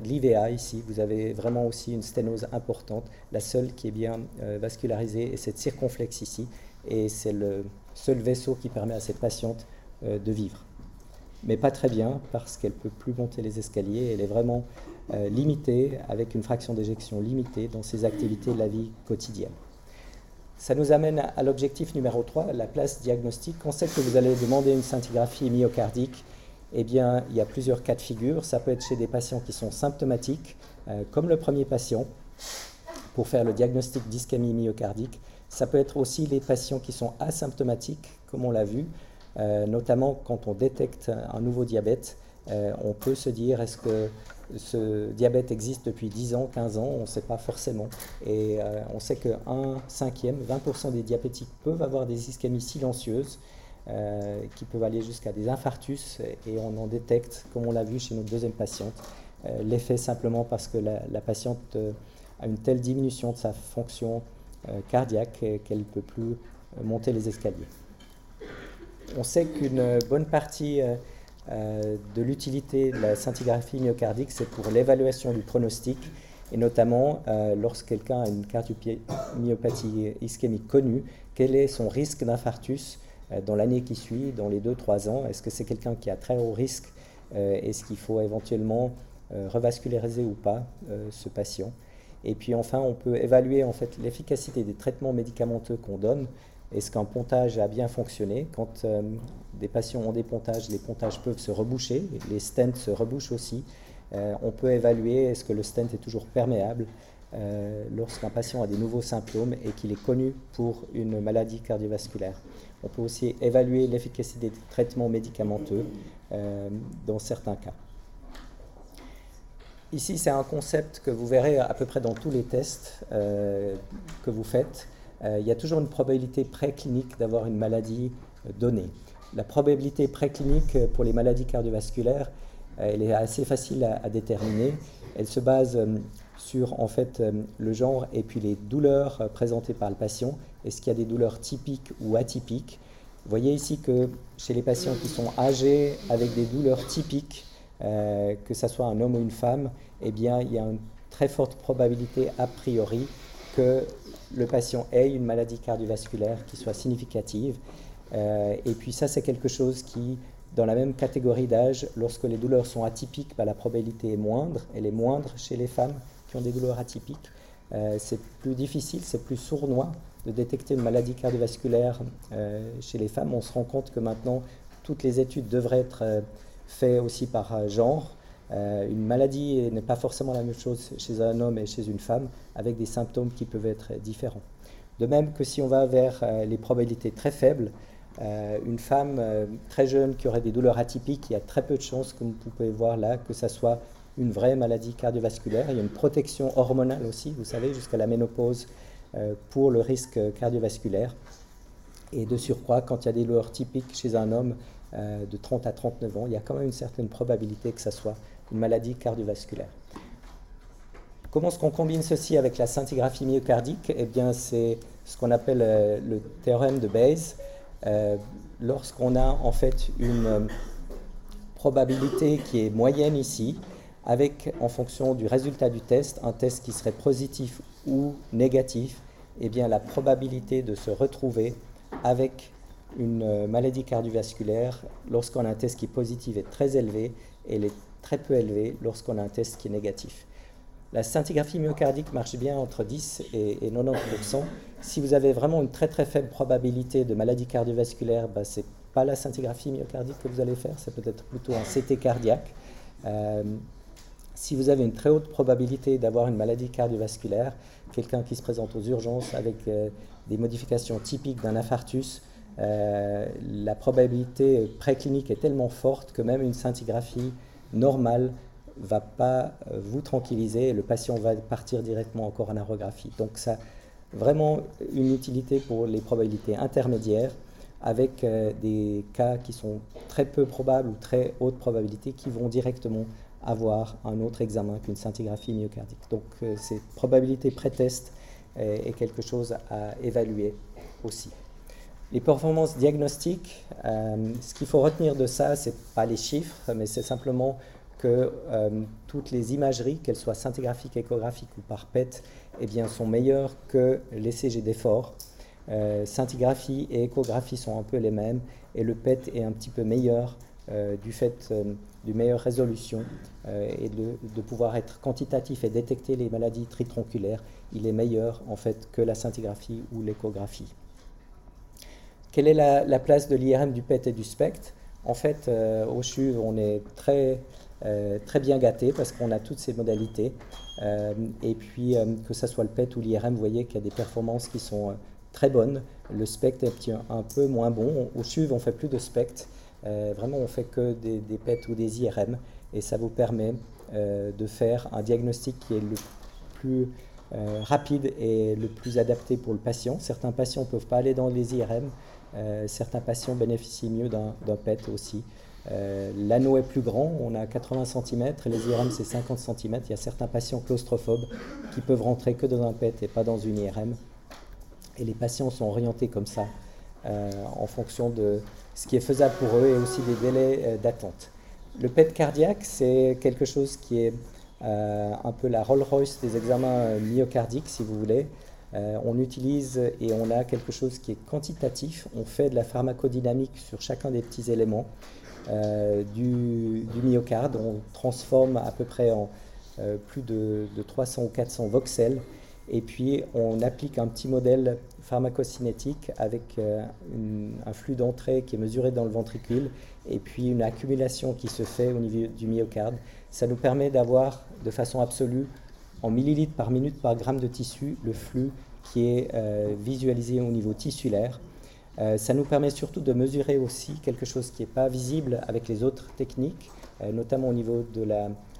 [0.05, 3.05] l'IVA ici, vous avez vraiment aussi une sténose importante.
[3.33, 6.47] La seule qui est bien euh, vascularisée est cette circonflexe ici,
[6.87, 7.64] et c'est le
[7.95, 9.67] seul vaisseau qui permet à cette patiente
[10.05, 10.64] euh, de vivre.
[11.45, 14.64] Mais pas très bien, parce qu'elle ne peut plus monter les escaliers, elle est vraiment
[15.31, 19.53] limitée, avec une fraction d'éjection limitée dans ses activités de la vie quotidienne.
[20.59, 23.55] Ça nous amène à l'objectif numéro 3, la place diagnostique.
[23.64, 26.25] On sait que vous allez demander une scintigraphie myocardique
[26.72, 28.44] eh bien, il y a plusieurs cas de figure.
[28.44, 30.57] Ça peut être chez des patients qui sont symptomatiques,
[30.88, 32.07] euh, comme le premier patient.
[33.14, 35.18] pour faire le diagnostic d'ischémie myocardique.
[35.48, 38.87] Ça peut être aussi les patients qui sont asymptomatiques, comme on l'a vu,
[39.38, 42.16] euh, notamment quand on détecte un nouveau diabète.
[42.48, 44.09] Euh, on peut se dire est-ce que
[44.57, 47.88] ce diabète existe depuis 10 ans, 15 ans, on ne sait pas forcément.
[48.24, 48.61] Et
[48.94, 53.40] on sait que 1 cinquième, 20% des diabétiques peuvent avoir des ischémies silencieuses
[54.55, 58.14] qui peuvent aller jusqu'à des infarctus et on en détecte, comme on l'a vu chez
[58.14, 58.92] notre deuxième patiente,
[59.62, 61.77] l'effet simplement parce que la, patiente
[62.40, 64.22] a une telle diminution de sa fonction
[64.90, 66.37] cardiaque qu'elle ne peut plus
[66.83, 67.66] monter les escaliers.
[69.16, 70.94] On sait qu'une bonne partie euh,
[71.51, 75.98] euh, de l'utilité de la scintigraphie myocardique, c'est pour l'évaluation du pronostic,
[76.53, 82.98] et notamment euh, lorsque quelqu'un a une cardiomyopathie ischémique connue, quel est son risque d'infarctus
[83.45, 86.37] dans l'année qui suit, dans les 2-3 ans Est-ce que c'est quelqu'un qui a très
[86.37, 86.93] haut risque
[87.35, 88.93] Est-ce qu'il faut éventuellement
[89.31, 90.67] revasculariser ou pas
[91.11, 91.73] ce patient?
[92.25, 96.27] Et puis enfin, on peut évaluer en fait l'efficacité des traitements médicamenteux qu'on donne.
[96.75, 98.47] Est-ce qu'un pontage a bien fonctionné?
[98.53, 99.03] Quand euh,
[99.55, 103.64] des patients ont des pontages, les pontages peuvent se reboucher, les stents se rebouchent aussi.
[104.12, 106.87] Euh, on peut évaluer est-ce que le stent est toujours perméable
[107.35, 112.41] euh, lorsqu'un patient a des nouveaux symptômes et qu'il est connu pour une maladie cardiovasculaire.
[112.83, 115.85] On peut aussi évaluer l'efficacité des traitements médicamenteux
[117.07, 117.73] dans certains cas.
[119.93, 124.31] Ici, c'est un concept que vous verrez à peu près dans tous les tests que
[124.31, 124.87] vous faites.
[125.25, 128.12] Euh, il y a toujours une probabilité préclinique d'avoir une maladie
[128.47, 128.88] euh, donnée.
[129.35, 132.31] La probabilité préclinique euh, pour les maladies cardiovasculaires,
[132.77, 134.73] elle est assez facile à, déterminer.
[135.17, 135.77] Elle se base
[136.49, 137.23] sur en fait
[137.59, 140.39] le genre et puis les douleurs présentées par le patient.
[140.65, 142.79] Est-ce qu'il y a des douleurs typiques ou atypiques?
[143.25, 144.09] Vous voyez ici que
[144.39, 147.45] chez les patients qui sont âgés avec des douleurs typiques,
[147.81, 150.79] que ce soit un homme ou une femme, eh bien, il y a une
[151.11, 153.07] très forte probabilité a priori
[153.57, 153.85] que
[154.37, 157.57] le patient ait une maladie cardiovasculaire qui soit significative.
[158.13, 160.19] Euh, et puis ça, c'est quelque chose qui,
[160.55, 164.61] dans la même catégorie d'âge, lorsque les douleurs sont atypiques, bah, la probabilité est moindre.
[164.75, 165.95] Elle est moindre chez les femmes
[166.29, 167.31] qui ont des douleurs atypiques.
[167.73, 169.93] Euh, c'est plus difficile, c'est plus sournois
[170.27, 172.01] de détecter une maladie cardiovasculaire
[172.33, 173.35] euh, chez les femmes.
[173.35, 174.43] On se rend compte que maintenant,
[174.83, 176.23] toutes les études devraient être
[176.67, 178.17] faites aussi par genre.
[178.51, 181.99] Euh, une maladie n'est pas forcément la même chose chez un homme et chez une
[181.99, 184.43] femme, avec des symptômes qui peuvent être différents.
[184.99, 187.71] De même que si on va vers euh, les probabilités très faibles,
[188.21, 189.21] euh, une femme
[189.69, 192.35] très jeune qui aurait des douleurs atypiques, il y a très peu de chances, comme
[192.43, 193.81] vous pouvez voir là, que ça soit
[194.18, 195.66] une vraie maladie cardiovasculaire.
[195.70, 198.66] Il y a une protection hormonale aussi, vous savez, jusqu'à la ménopause
[199.50, 201.14] pour le risque cardiovasculaire.
[202.12, 204.54] Et de surcroît, quand il y a des douleurs typiques chez un homme
[204.92, 207.90] de 30 à 39 ans, il y a quand même une certaine probabilité que ça
[207.90, 208.16] soit
[208.52, 209.68] une maladie cardiovasculaire.
[211.31, 213.92] Comment est-ce qu'on combine ceci avec la scintigraphie myocardique?
[213.94, 217.35] Eh bien, c'est ce qu'on appelle euh, le théorème de Bayes.
[217.87, 218.16] Euh,
[218.61, 220.40] lorsqu'on a en fait une euh,
[221.54, 223.59] probabilité qui est moyenne ici,
[224.09, 229.01] avec en fonction du résultat du test, un test qui serait positif ou négatif,
[229.40, 231.55] eh bien la probabilité de se retrouver
[232.03, 232.51] avec
[232.99, 237.12] une maladie cardiovasculaire lorsqu'on a un test qui est positif est très élevée
[237.47, 240.27] et elle est très peu élevé lorsqu'on a un test qui est négatif.
[240.94, 244.42] La scintigraphie myocardique marche bien entre 10 et, 90%.
[244.81, 248.66] Si vous avez vraiment une très très faible probabilité de maladie cardiovasculaire, bah, ce n'est
[248.94, 252.55] pas la scintigraphie myocardique que vous allez faire, c'est peut-être plutôt un CT cardiaque.
[253.05, 253.42] Euh,
[254.38, 257.55] si vous avez une très haute probabilité d'avoir une maladie cardiovasculaire,
[257.92, 259.88] quelqu'un qui se présente aux urgences avec euh,
[260.29, 262.22] des modifications typiques d'un infarctus,
[262.61, 267.33] euh, la probabilité préclinique est tellement forte que même une scintigraphie
[267.72, 268.31] normal
[268.81, 273.11] va pas euh, vous tranquilliser et le patient va partir directement en coronarographie.
[273.18, 273.59] Donc ça
[274.12, 274.61] vraiment
[274.94, 277.33] une utilité pour les probabilités intermédiaires
[277.83, 278.24] avec
[278.62, 283.05] des cas qui sont très peu probables ou très haute probabilité qui vont directement
[283.44, 285.98] avoir un autre examen qu'une scintigraphie myocardique.
[286.11, 288.12] Donc euh, cette probabilité pré-test
[288.57, 290.53] est, quelque chose à évaluer
[291.05, 291.31] aussi.
[292.11, 296.72] Les performances diagnostiques, euh, ce qu'il faut retenir de ça, ce n'est pas les chiffres,
[296.74, 297.59] mais c'est simplement
[297.98, 302.22] que euh, toutes les imageries, qu'elles soient scintigraphiques, échographiques ou par PET,
[302.61, 305.14] eh bien, sont meilleures que les CG d'effort.
[305.68, 308.40] Euh, scintigraphie et échographie sont un peu les mêmes,
[308.74, 310.38] et le PET est un petit peu meilleur
[311.02, 311.52] du fait
[312.04, 313.04] d'une meilleure résolution
[313.46, 317.42] et de, pouvoir être quantitatif et détecter les maladies tritronculaires.
[317.72, 320.74] Il est meilleur en fait que la scintigraphie ou l'échographie.
[322.33, 324.74] Quelle est la, place de l'IRM, du PET et du SPECT?
[325.04, 327.40] En fait, euh, au CHU, on est très
[328.26, 330.33] très bien gâté parce qu'on a toutes ces modalités.
[330.83, 333.94] et puis que ce soit le PET ou l'IRM, vous voyez qu'il y a des
[333.94, 334.96] performances qui sont
[335.33, 335.83] très bonnes.
[336.11, 338.11] Le SPECT est un peu moins bon.
[338.16, 339.48] Au SUV, on fait plus de SPECT.
[339.83, 342.38] Vraiment, on fait que des, PET ou des IRM.
[342.75, 343.55] Et ça vous permet
[343.93, 345.97] de faire un diagnostic qui est le
[346.55, 346.88] plus
[347.35, 349.99] euh, rapide et le plus adapté pour le patient.
[349.99, 351.91] Certains patients ne peuvent pas aller dans les IRM,
[352.35, 355.23] euh, certains patients bénéficient mieux d'un PET aussi.
[355.71, 359.81] Euh, l'anneau est plus grand, on a 80 cm, les IRM c'est 50 cm.
[359.85, 361.27] Il y a certains patients claustrophobes
[361.75, 363.95] qui peuvent rentrer que dans un PET et pas dans une IRM.
[364.97, 366.47] Et les patients sont orientés comme ça
[367.05, 368.41] en fonction de
[368.79, 371.31] ce qui est faisable pour eux et aussi des délais d'attente.
[371.81, 374.12] Le PET cardiaque, c'est quelque chose qui est
[374.62, 378.27] euh, un peu la Rolls-Royce des examens euh, myocardiques, si vous voulez.
[378.75, 382.09] Euh, on utilise et on a quelque chose qui est quantitatif.
[382.17, 384.87] On fait de la pharmacodynamique sur chacun des petits éléments
[386.14, 387.57] du, myocarde.
[387.57, 389.31] On transforme à peu près en
[390.09, 392.21] plus de, 300 ou 400 voxels.
[392.70, 398.90] Et puis on applique un petit modèle pharmacocinétique avec un flux d'entrée qui est mesuré
[398.90, 399.70] dans le ventricule
[400.09, 402.94] et puis une accumulation qui se fait au niveau du myocarde.
[403.31, 405.46] Ça nous permet d'avoir de façon absolue,
[406.02, 408.50] en millilitres par minute par gramme de tissu, le flux
[408.83, 411.40] qui est euh, visualisé au niveau tissulaire.
[411.98, 415.68] Euh, ça nous permet surtout de mesurer aussi quelque chose qui n'est pas visible avec
[415.68, 416.70] les autres techniques,
[417.02, 418.07] euh, notamment au niveau de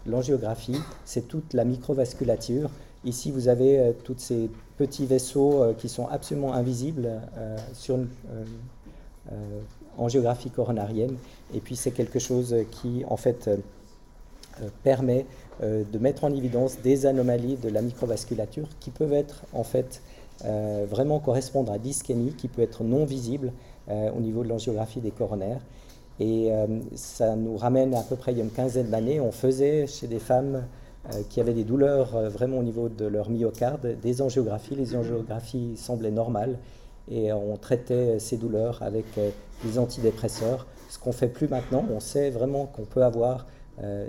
[0.07, 2.71] l'angiographie, c'est toute la microvasculature.
[3.05, 7.09] Ici, vous avez tous ces petits vaisseaux qui sont absolument invisibles
[7.73, 8.09] sur une
[9.97, 11.17] angiographie coronarienne.
[11.55, 13.49] Et puis, c'est quelque chose qui, en fait,
[14.63, 15.27] euh, permet
[15.63, 20.03] euh, de mettre en évidence des anomalies de la microvasculature qui peuvent être en fait
[20.45, 23.53] euh, vraiment correspondre à d'ischémie qui peut être non visible
[23.91, 25.63] au niveau de l'angiographie des coronaires.
[26.21, 26.51] Et
[26.95, 30.07] ça nous ramène à peu près il y a une quinzaine d'années, on faisait chez
[30.07, 30.65] des femmes
[31.31, 34.75] qui avaient des douleurs vraiment au niveau de leur myocarde des angiographies.
[34.75, 36.59] Les angiographies semblaient normales
[37.11, 39.07] et on traitait ces douleurs avec
[39.65, 40.67] des antidépresseurs.
[40.89, 43.47] Ce qu'on fait plus maintenant, on sait vraiment qu'on peut avoir
[43.83, 44.09] euh,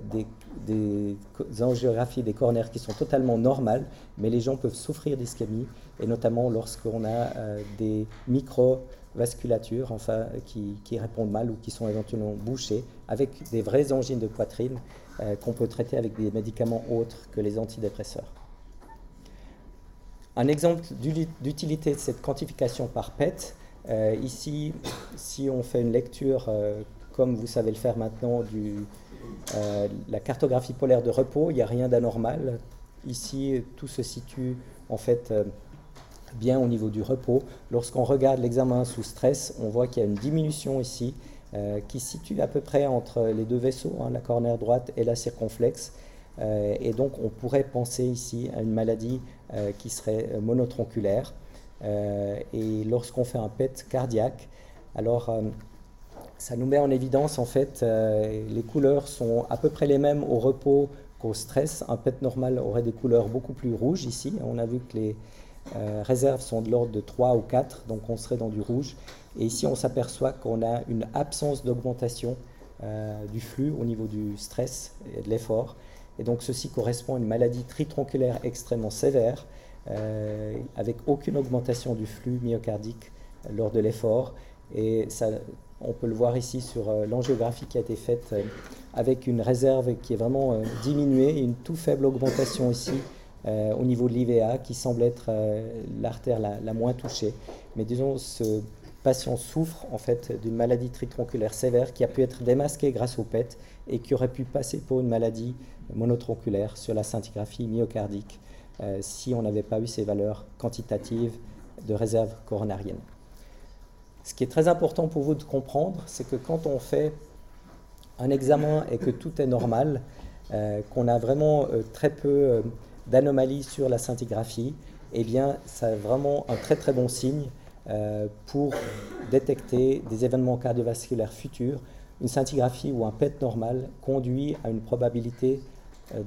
[0.67, 1.15] des,
[1.61, 3.85] angiographies des coronaires qui sont totalement normales,
[4.17, 5.67] mais les gens peuvent souffrir d'ischémie,
[5.99, 12.33] et notamment lorsqu'on a euh, des microvasculatures enfin, qui, répondent mal ou qui sont éventuellement
[12.33, 14.79] bouchées, avec des vraies angines de poitrine
[15.19, 18.31] euh, qu'on peut traiter avec des médicaments autres que les antidépresseurs.
[20.35, 20.83] Un exemple
[21.41, 23.55] d'utilité de cette quantification par PET,
[24.21, 24.73] ici,
[25.17, 26.49] si on fait une lecture,
[27.11, 28.43] comme vous savez le faire maintenant,
[29.55, 32.59] euh, la cartographie polaire de repos, il n'y a rien d'anormal.
[33.07, 34.57] Ici, tout se situe
[34.89, 35.43] en fait euh,
[36.35, 37.41] bien au niveau du repos.
[37.71, 41.13] Lorsqu'on regarde l'examen sous stress, on voit qu'il y a une diminution ici
[41.53, 44.91] euh, qui se situe à peu près entre les deux vaisseaux, hein, la cornère droite
[44.97, 45.93] et la circonflexe.
[46.39, 49.19] et donc on pourrait penser ici à une maladie
[49.77, 51.33] qui serait monotronculaire.
[51.83, 54.47] et lorsqu'on fait un PET cardiaque,
[54.95, 55.29] alors
[56.39, 59.97] ça nous met en évidence en fait euh, les couleurs sont à peu près les
[59.97, 61.83] mêmes au repos qu'au stress.
[61.89, 64.33] Un PET normal aurait des couleurs beaucoup plus rouges ici.
[64.43, 65.15] On a vu que les
[65.75, 68.95] euh, réserves sont de l'ordre de 3 ou 4, donc on serait dans du rouge.
[69.37, 72.37] Et ici on s'aperçoit qu'on a une absence d'augmentation
[72.83, 75.75] euh, du flux au niveau du stress et de l'effort.
[76.17, 79.45] Et donc ceci correspond à une maladie tritronculaire extrêmement sévère,
[80.75, 83.11] avec aucune augmentation du flux myocardique
[83.51, 84.35] lors de l'effort.
[84.75, 85.29] Et ça
[85.81, 88.43] on peut le voir ici sur euh, l'angiographie qui a été faite euh,
[88.93, 92.93] avec une réserve qui est vraiment euh, diminuée une tout faible augmentation ici
[93.45, 95.31] au niveau de l'IVA qui semble être
[96.01, 97.33] l'artère la, moins touchée.
[97.77, 98.61] Mais disons, ce
[99.03, 103.23] patient souffre en fait d'une maladie tritronculaire sévère qui a pu être démasquée grâce au
[103.23, 103.57] PET
[103.87, 105.55] et qui aurait pu passer pour une maladie
[105.95, 108.39] monotronculaire sur la scintigraphie myocardique
[109.01, 111.37] si on n'avait pas eu ces valeurs quantitatives
[111.87, 112.99] de réserve coronarienne.
[114.23, 117.13] Ce qui est très important pour vous de comprendre, c'est que quand on fait
[118.19, 120.01] un examen et que tout est normal,
[120.53, 122.61] euh, qu'on a vraiment euh, très peu euh,
[123.07, 124.75] d'anomalies sur la scintigraphie,
[125.13, 127.45] eh bien, c'est vraiment un très très bon signe
[128.45, 128.73] pour
[129.31, 131.79] détecter des événements cardiovasculaires futurs.
[132.21, 135.59] Une scintigraphie ou un PET normal conduit à une probabilité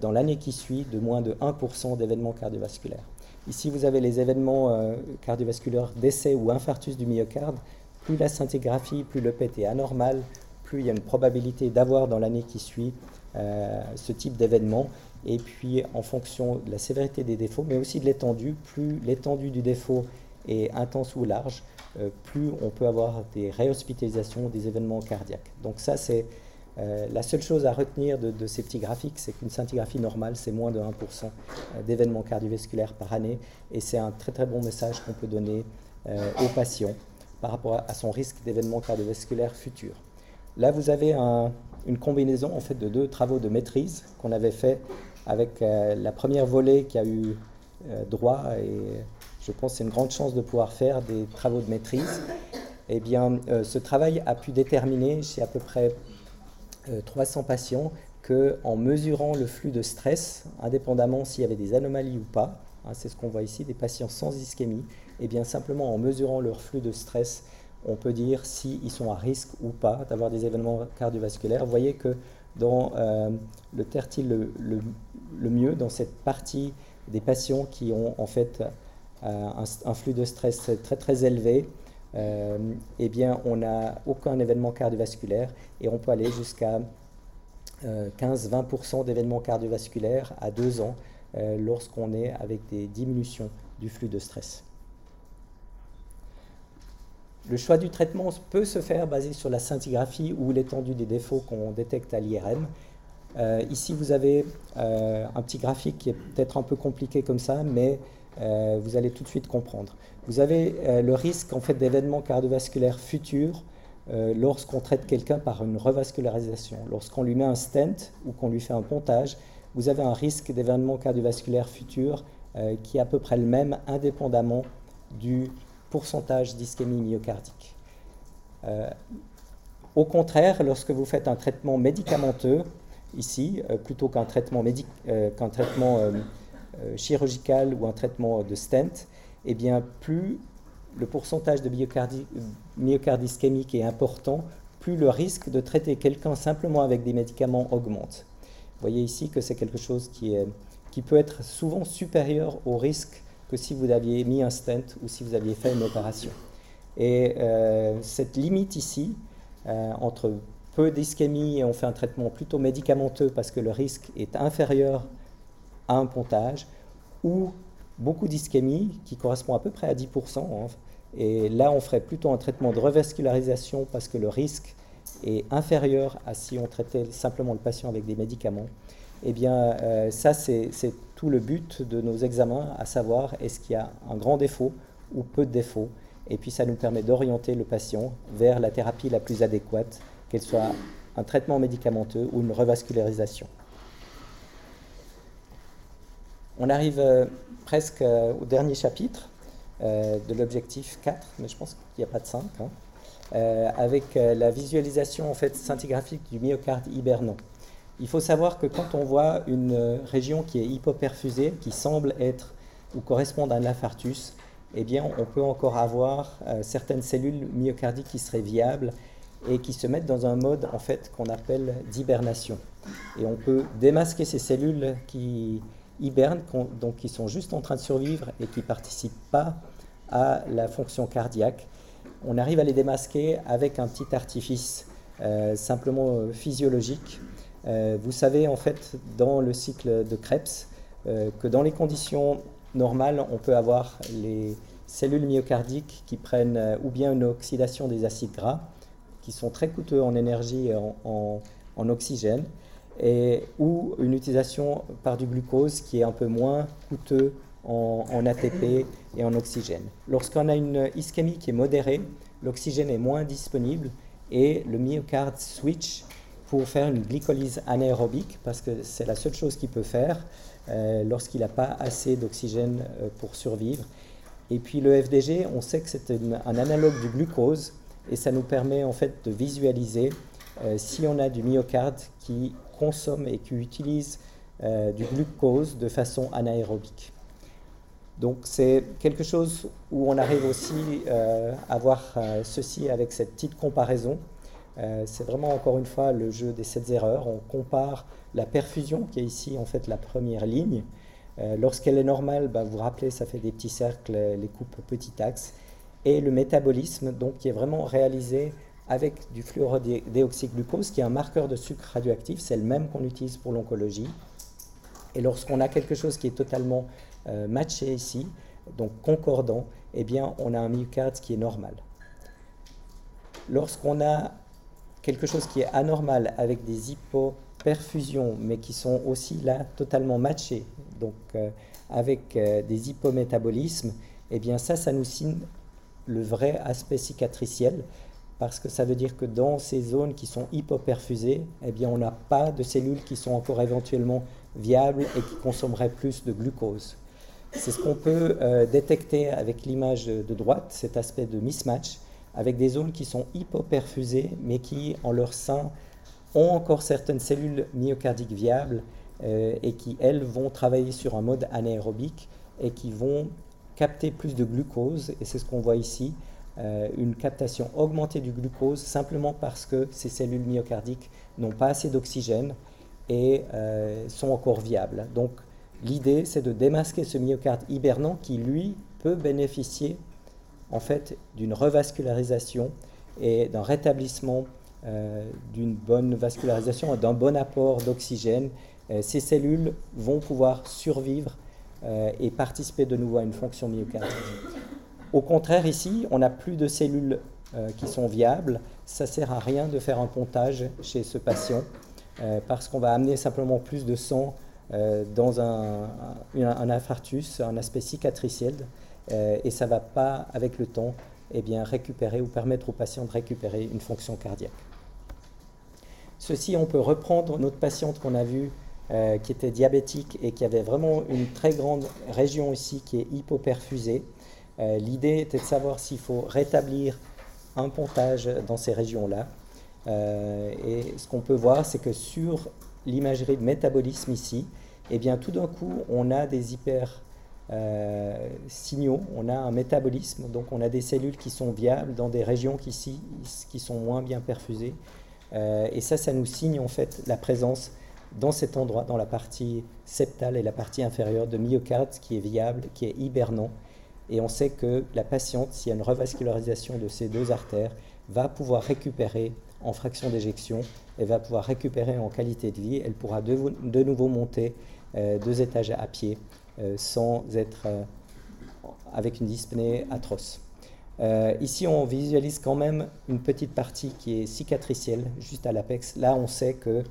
[0.01, 3.05] dans l'année qui suit de moins de 1% d'événements cardiovasculaires.
[3.49, 4.77] Ici, vous avez les événements
[5.21, 7.57] cardiovasculaires décès ou infarctus du myocarde
[8.05, 10.23] plus la scintigraphie, plus le PET est anormal,
[10.65, 12.93] plus il y a une probabilité d'avoir dans l'année qui suit
[13.37, 14.89] euh, ce type d'événement.
[15.25, 19.51] Et puis en fonction de la sévérité des défauts, mais aussi de l'étendue, plus l'étendue
[19.51, 20.05] du défaut
[20.49, 21.63] est intense ou large,
[21.99, 25.51] euh, plus on peut avoir des réhospitalisations, des événements cardiaques.
[25.63, 26.27] Donc ça, c'est
[27.13, 30.71] la seule chose à retenir de, ces petits graphiques, c'est qu'une scintigraphie normale, c'est moins
[30.71, 30.85] de 1%
[31.87, 33.39] d'événements cardiovasculaires par année,
[33.73, 35.67] et c'est un très très bon message qu'on peut donner
[36.09, 36.95] aux patients
[37.43, 39.97] par rapport à son risque d'événements cardiovasculaires futurs.
[40.57, 44.81] Là, vous avez une combinaison en fait de deux travaux de maîtrise qu'on avait fait
[45.27, 47.37] avec la première volée qui a eu
[48.11, 49.05] droit et
[49.47, 52.23] je pense que c'est une grande chance de pouvoir faire des travaux de maîtrise.
[52.89, 55.95] Eh bien, euh, ce travail a pu déterminer chez à peu près
[57.07, 62.19] 300 euh, patients qu'en mesurant le flux de stress, indépendamment s'il y avait des anomalies
[62.19, 64.85] ou pas, hein, c'est ce qu'on voit ici, des patients sans ischémie,
[65.19, 67.45] eh bien simplement en mesurant leur flux de stress,
[67.85, 71.65] on peut dire s'ils sont à risque ou pas d'avoir des événements cardiovasculaires.
[71.65, 72.17] Vous voyez que
[72.57, 73.31] dans euh,
[73.75, 74.81] le tertile le,
[75.37, 76.73] le, mieux, dans cette partie
[77.09, 78.63] des patients qui ont en fait
[79.25, 79.51] euh,
[79.85, 81.69] un, flux de stress très très élevé,
[82.17, 82.59] euh,
[82.99, 85.49] eh bien, on n'a aucun événement cardiovasculaire
[85.81, 86.81] et on peut aller jusqu'à
[87.85, 90.97] 15-20% euh, d'événements cardiovasculaires à deux ans
[91.59, 93.49] lorsqu'on est avec des diminutions
[93.81, 94.65] du flux de stress.
[97.49, 101.43] Le choix du traitement peut se faire basé sur la scintigraphie ou l'étendue des défauts
[101.49, 102.67] qu'on détecte à l'IRM.
[103.71, 104.45] ici, vous avez
[104.77, 107.99] un petit graphique qui est peut-être un peu compliqué comme ça, mais
[108.41, 109.95] euh, vous allez tout de suite comprendre.
[110.27, 113.63] Vous avez euh, le risque en fait d'événements cardiovasculaires futurs
[114.11, 116.79] euh, lorsqu'on traite quelqu'un par une revascularisation.
[116.91, 119.37] Lorsqu'on lui met un stent ou qu'on lui fait un pontage,
[119.75, 122.25] vous avez un risque d'événements cardiovasculaires futurs
[122.83, 124.61] qui est à peu près le même indépendamment
[125.19, 125.49] du
[125.89, 127.75] pourcentage d'ischémie myocardique.
[129.97, 132.65] au contraire, lorsque vous faites un traitement médicamenteux,
[133.17, 134.63] ici, plutôt qu'un traitement,
[135.07, 136.11] qu'un traitement euh,
[136.97, 139.07] chirurgical ou un traitement de stent,
[139.45, 140.39] eh bien, plus
[140.97, 144.45] le pourcentage de myocardie, ischémique est important,
[144.81, 148.27] plus le risque de traiter quelqu'un simplement avec des médicaments augmente.
[148.43, 150.47] Vous voyez ici que c'est quelque chose qui, est,
[150.91, 155.09] qui peut être souvent supérieur au risque que si vous aviez mis un stent ou
[155.09, 156.31] si vous aviez fait une opération.
[156.97, 159.15] Et euh, cette limite ici,
[159.67, 160.33] euh, entre
[160.75, 165.07] peu d'ischémie et on fait un traitement plutôt médicamenteux parce que le risque est inférieur
[165.89, 166.67] un pontage,
[167.25, 167.51] ou
[167.99, 170.39] beaucoup d'ischémie, qui correspond à peu près à 10%.
[170.39, 170.67] Hein.
[171.17, 174.75] et là, on ferait plutôt un traitement de revascularisation parce que le risque
[175.25, 178.67] est inférieur à si on traitait simplement le patient avec des médicaments.
[179.25, 180.71] Eh bien, euh, ça, c'est
[181.15, 184.73] tout le but de nos examens, à savoir est-ce qu'il y a un grand défaut
[185.15, 185.89] ou peu de défauts.
[186.29, 190.43] Et puis, ça nous permet d'orienter le patient vers la thérapie la plus adéquate, qu'elle
[190.43, 190.73] soit
[191.17, 193.47] un traitement médicamenteux ou une revascularisation.
[196.59, 197.25] On arrive euh,
[197.65, 199.29] presque euh, au dernier chapitre
[199.83, 202.69] euh, de l'objectif 4, mais je pense qu'il n'y a pas de 5, hein,
[203.79, 207.39] avec la visualisation en fait scintigraphique du myocarde hibernant.
[207.99, 212.53] Il faut savoir que quand on voit une région qui est hypoperfusée, qui semble être
[212.95, 214.35] ou correspondre à un infarctus,
[214.75, 218.93] eh bien, on peut encore avoir certaines cellules myocardiques qui seraient viables
[219.49, 222.59] et qui se mettent dans un mode en fait qu'on appelle d'hibernation.
[223.19, 225.63] Et on peut démasquer ces cellules qui,
[226.01, 226.43] hibernent,
[226.81, 229.57] donc qui sont juste en train de survivre et qui ne participent pas
[230.11, 231.67] à la fonction cardiaque.
[232.27, 234.87] On arrive à les démasquer avec un petit artifice
[235.21, 237.21] euh, simplement euh, physiologique.
[237.67, 240.67] Euh, vous savez en fait dans le cycle de Krebs
[241.05, 242.43] que dans les conditions
[242.77, 248.31] normales, on peut avoir les cellules myocardiques qui prennent ou bien une oxydation des acides
[248.31, 248.61] gras,
[249.21, 252.45] qui sont très coûteux en énergie et en oxygène,
[253.01, 257.33] et, ou une utilisation par du glucose qui est un peu moins coûteux
[257.65, 259.85] en, ATP et en oxygène.
[260.09, 262.01] Lorsqu'on a une ischémie qui est modérée,
[262.43, 263.91] l'oxygène est moins disponible
[264.31, 266.05] et le myocarde switch
[266.47, 270.25] pour faire une glycolyse anaérobique parce que c'est la seule chose qu'il peut faire
[270.69, 273.85] euh, lorsqu'il n'a pas assez d'oxygène euh, pour survivre.
[274.51, 277.73] Et puis le FDG, on sait que c'est un analogue du glucose
[278.11, 280.11] et ça nous permet en fait de visualiser
[280.63, 284.19] euh, si on a du myocarde qui consomme et qui utilise
[284.65, 287.13] euh, du glucose de façon anaérobique.
[288.19, 293.33] Donc c'est quelque chose où on arrive aussi euh, à voir euh, ceci avec cette
[293.35, 294.19] petite comparaison.
[295.05, 297.25] c'est vraiment encore une fois le jeu des sept erreurs.
[297.29, 300.83] On compare la perfusion qui est ici en fait la première ligne.
[301.65, 305.17] Lorsqu'elle est normale, bah, vous vous rappelez, ça fait des petits cercles, les coupes petit
[305.23, 305.55] axe.
[306.05, 308.53] Et le métabolisme, donc, qui est vraiment réalisé
[308.93, 313.39] avec du fluorodéoxyglucose, qui est un marqueur de sucre radioactif, c'est le même qu'on utilise
[313.39, 314.09] pour l'oncologie.
[315.15, 316.87] Et lorsqu'on a quelque chose qui est totalement
[317.27, 318.29] euh, matché ici,
[318.77, 319.65] donc concordant,
[319.95, 321.75] eh bien, on a un myocarde qui est normal.
[323.49, 324.33] Lorsqu'on a
[325.01, 330.67] quelque chose qui est anormal avec des hypoperfusions, mais qui sont aussi là totalement matchés,
[331.01, 331.49] donc euh,
[331.89, 333.95] avec euh, des hypométabolismes,
[334.31, 335.39] eh bien ça, ça nous signe
[336.05, 337.85] le vrai aspect cicatriciel,
[338.43, 341.99] parce que ça veut dire que dans ces zones qui sont hypoperfusées, eh bien on
[341.99, 344.25] n'a pas de cellules qui sont encore éventuellement
[344.57, 346.97] viables et qui consommeraient plus de glucose.
[347.53, 352.01] C'est ce qu'on peut euh, détecter avec l'image de droite, cet aspect de mismatch,
[352.35, 355.71] avec des zones qui sont hypoperfusées, mais qui, en leur sein,
[356.35, 358.83] ont encore certaines cellules myocardiques viables
[359.23, 362.29] euh, et qui, elles, vont travailler sur un mode anaérobique
[362.61, 363.29] et qui vont
[363.77, 365.11] capter plus de glucose.
[365.21, 366.13] Et c'est ce qu'on voit ici,
[366.59, 371.89] euh, une captation augmentée du glucose simplement parce que ces cellules myocardiques n'ont pas assez
[371.89, 372.55] d'oxygène
[373.09, 373.43] et
[374.09, 375.07] sont encore viables.
[375.15, 375.33] Donc,
[375.85, 379.97] L'idée, c'est de démasquer ce myocarde hibernant qui, lui, peut bénéficier
[380.71, 382.71] en fait d'une revascularisation
[383.21, 384.45] et d'un rétablissement
[384.87, 388.51] euh, d'une bonne vascularisation, d'un bon apport d'oxygène.
[388.91, 391.37] Euh, ces cellules vont pouvoir survivre
[391.85, 394.13] euh, et participer de nouveau à une fonction myocardique.
[395.13, 397.21] Au contraire, ici, on n'a plus de cellules
[397.77, 398.61] qui sont viables.
[398.87, 401.63] Ça ne sert à rien de faire un pontage chez ce patient
[402.49, 404.35] parce qu'on va amener simplement plus de sang
[404.75, 405.91] euh, dans un,
[406.35, 408.55] infarctus, un aspect cicatriciel,
[409.11, 410.95] euh, et ça ne va pas, avec le temps,
[411.35, 414.51] eh récupérer ou permettre aux patients de récupérer une fonction cardiaque.
[416.19, 418.51] Ceci, on peut reprendre notre patiente qu'on a vue,
[418.91, 423.07] euh, qui était diabétique et qui avait vraiment une très grande région ici qui est
[423.13, 424.03] hypoperfusée.
[424.59, 426.99] L'idée était de savoir s'il faut rétablir
[427.57, 429.27] un pontage dans ces régions-là.
[429.87, 432.49] et ce qu'on peut voir, c'est que sur
[432.87, 434.47] l'imagerie de métabolisme ici,
[434.91, 437.03] eh bien tout d'un coup, on a des hyper
[437.51, 442.09] euh, signaux, on a un métabolisme, donc on a des cellules qui sont viables dans
[442.09, 443.01] des régions qui,
[443.51, 444.75] qui sont moins bien perfusées.
[445.33, 447.73] Euh, et ça, ça nous signe en fait la présence
[448.21, 452.21] dans cet endroit, dans la partie septale et la partie inférieure de myocarde qui est
[452.21, 453.51] viable, qui est hibernant.
[454.11, 457.73] Et on sait que la patiente, s'il y a une revascularisation de ces deux artères,
[458.09, 459.33] va pouvoir récupérer
[459.65, 460.63] en fraction d'éjection,
[460.99, 464.55] elle va pouvoir récupérer en qualité de vie, elle pourra de, nouveau monter
[464.97, 466.19] euh, deux étages à pied
[466.59, 467.83] euh, sans être euh,
[468.93, 470.41] avec une dyspnée atroce.
[471.41, 475.97] ici, on visualise quand même une petite partie qui est cicatricielle, juste à l'apex.
[475.97, 476.85] Là, on sait que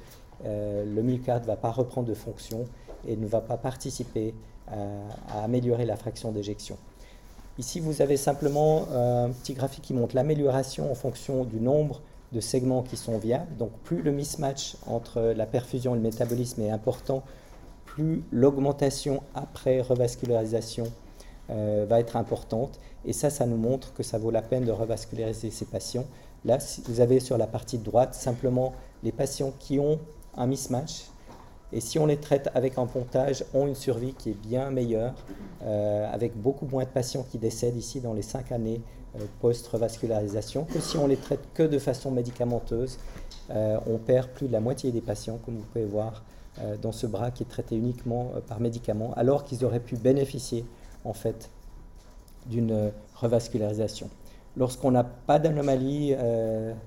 [0.43, 2.65] le myocarde ne va pas reprendre de fonction
[3.07, 4.33] et ne va pas participer
[4.67, 6.77] à améliorer la fraction d'éjection.
[7.57, 12.39] Ici, vous avez simplement un petit graphique qui montre l'amélioration en fonction du nombre de
[12.39, 13.55] segments qui sont viables.
[13.57, 17.23] Donc plus le mismatch entre la perfusion et le métabolisme est important,
[17.85, 20.85] plus l'augmentation après revascularisation
[21.49, 22.79] euh, va être importante.
[23.03, 26.05] Et ça, ça nous montre que ça vaut la peine de revasculariser ces patients.
[26.45, 28.73] Là, vous avez sur la partie droite simplement
[29.03, 29.99] les patients qui ont
[30.37, 31.10] un mismatch.
[31.73, 35.13] Et si on les traite avec un pontage, ont une survie qui est bien meilleure,
[35.63, 38.81] euh, avec beaucoup moins de patients qui décèdent ici dans les cinq années
[39.15, 42.97] euh, post-revascularisation, que si on les traite que de façon médicamenteuse,
[43.51, 46.23] euh, on perd plus de la moitié des patients, comme vous pouvez voir
[46.81, 50.65] dans ce bras qui est traité uniquement par médicaments, alors qu'ils auraient pu bénéficier
[51.05, 51.49] en fait
[52.45, 54.09] d'une revascularisation.
[54.57, 56.13] Lorsqu'on n'a pas d'anomalie,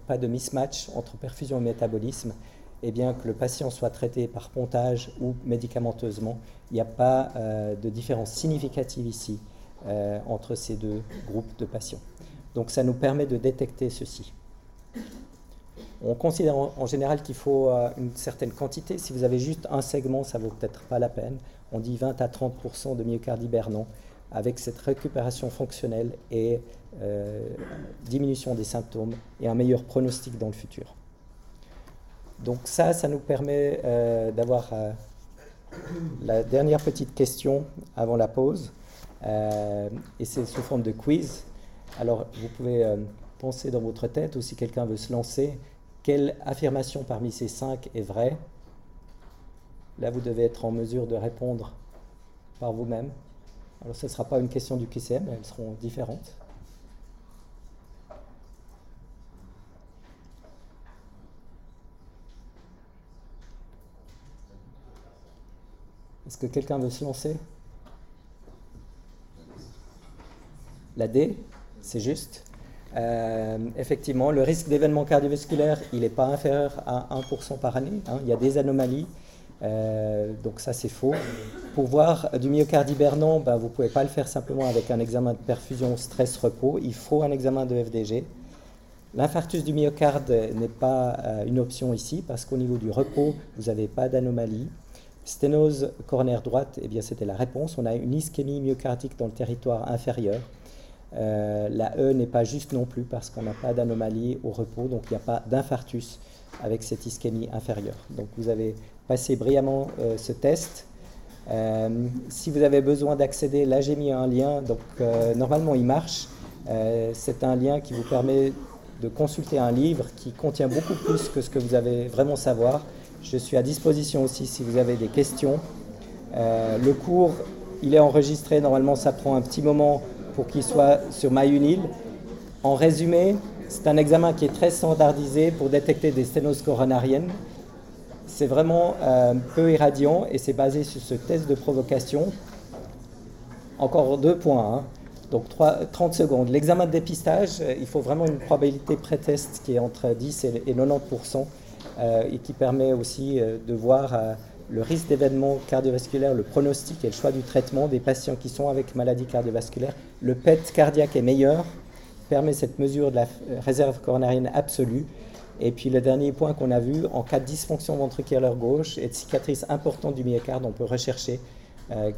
[0.06, 2.34] pas de mismatch entre perfusion et métabolisme,
[2.84, 6.38] et bien que le patient soit traité par pontage ou médicamenteusement,
[6.70, 7.32] il n'y a pas
[7.80, 9.38] de différence significative ici
[10.26, 12.00] entre ces deux groupes de patients.
[12.54, 14.32] Donc ça nous permet de détecter ceci.
[16.06, 18.98] On considère en général qu'il faut euh, une certaine quantité.
[18.98, 21.38] Si vous avez juste un segment, ça ne vaut peut-être pas la peine.
[21.72, 23.86] On dit 20 à 30% de myocarde hibernant
[24.30, 26.60] avec cette récupération fonctionnelle et
[27.00, 27.48] euh,
[28.04, 30.94] diminution des symptômes et un meilleur pronostic dans le futur.
[32.40, 34.70] Donc ça, ça nous permet euh, d'avoir
[36.22, 37.64] la dernière petite question
[37.96, 38.72] avant la pause.
[39.24, 41.44] et c'est sous forme de quiz.
[42.00, 42.96] Alors, vous pouvez euh,
[43.38, 45.58] penser dans votre tête, ou si quelqu'un veut se lancer,
[46.02, 48.36] quelle affirmation parmi ces cinq est vraie?
[50.00, 51.72] Là, vous devez être en mesure de répondre
[52.58, 53.10] par vous-même.
[53.82, 56.34] Alors, ce ne sera pas une question du QCM, elles seront différentes.
[66.26, 67.36] Est-ce que quelqu'un veut se lancer?
[70.96, 71.36] La D
[71.84, 72.44] c'est juste.
[72.96, 77.90] Euh, effectivement, le risque d'événement cardiovasculaire, il n'est pas inférieur à 1% par année.
[78.08, 78.18] Hein.
[78.22, 79.06] il y a des anomalies,
[79.62, 81.14] euh, donc ça c'est faux.
[81.74, 85.00] Pour voir du myocarde hibernant, ben, vous ne pouvez pas le faire simplement avec un
[85.00, 86.78] examen de perfusion stress-repos.
[86.82, 88.24] Il faut un examen de FDG.
[89.14, 93.64] L'infarctus du myocarde n'est pas euh, une option ici parce qu'au niveau du repos, vous
[93.64, 94.68] n'avez pas d'anomalie.
[95.24, 97.78] Sténose coronaire droite, eh bien c'était la réponse.
[97.78, 100.40] On a une ischémie myocardique dans le territoire inférieur.
[101.16, 104.88] Euh, la E n'est pas juste non plus parce qu'on n'a pas d'anomalie au repos,
[104.88, 106.18] donc il n'y a pas d'infarctus
[106.62, 107.96] avec cette ischémie inférieure.
[108.10, 108.74] Donc vous avez
[109.08, 110.86] passé brillamment euh, ce test.
[112.28, 114.80] si vous avez besoin d'accéder, là j'ai mis un lien, donc
[115.36, 116.28] normalement il marche.
[117.12, 118.52] c'est un lien qui vous permet
[119.02, 122.82] de consulter un livre qui contient beaucoup plus que ce que vous avez vraiment savoir.
[123.24, 125.58] Je suis à disposition aussi si vous avez des questions.
[126.36, 127.32] Euh, le cours,
[127.82, 128.60] il est enregistré.
[128.60, 130.02] Normalement, ça prend un petit moment
[130.34, 131.80] pour qu'il soit sur MyUnil.
[132.62, 133.36] En résumé,
[133.68, 137.30] c'est un examen qui est très standardisé pour détecter des sténoses coronariennes.
[138.26, 142.30] C'est vraiment euh, peu irradiant et c'est basé sur ce test de provocation.
[143.78, 144.74] Encore deux points.
[144.76, 144.82] Hein.
[145.30, 145.46] Donc
[145.92, 146.50] 30 secondes.
[146.50, 150.62] L'examen de dépistage, euh, il faut vraiment une probabilité pré-test qui est entre 10 et,
[150.74, 151.44] 90% euh,
[152.00, 154.18] et qui permet aussi euh, de voir
[154.70, 158.68] le risque d'événement cardiovasculaire, le pronostic et le choix du traitement des patients qui sont
[158.68, 159.94] avec maladie cardiovasculaire.
[160.22, 161.64] Le PET cardiaque est meilleur,
[162.28, 163.26] permet cette mesure de la
[163.60, 165.06] réserve coronarienne absolue.
[165.60, 169.06] Et puis le dernier point qu'on a vu, en cas de dysfonction ventriculaire gauche et
[169.06, 171.38] de cicatrice importante du myocarde, on peut rechercher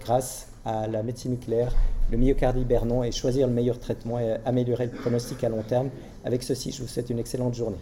[0.00, 1.72] grâce à la médecine nucléaire,
[2.10, 5.90] le myocardie Bernon et choisir le meilleur traitement et améliorer le pronostic à long terme.
[6.24, 7.78] Avec ceci, je vous souhaite une excellente journée.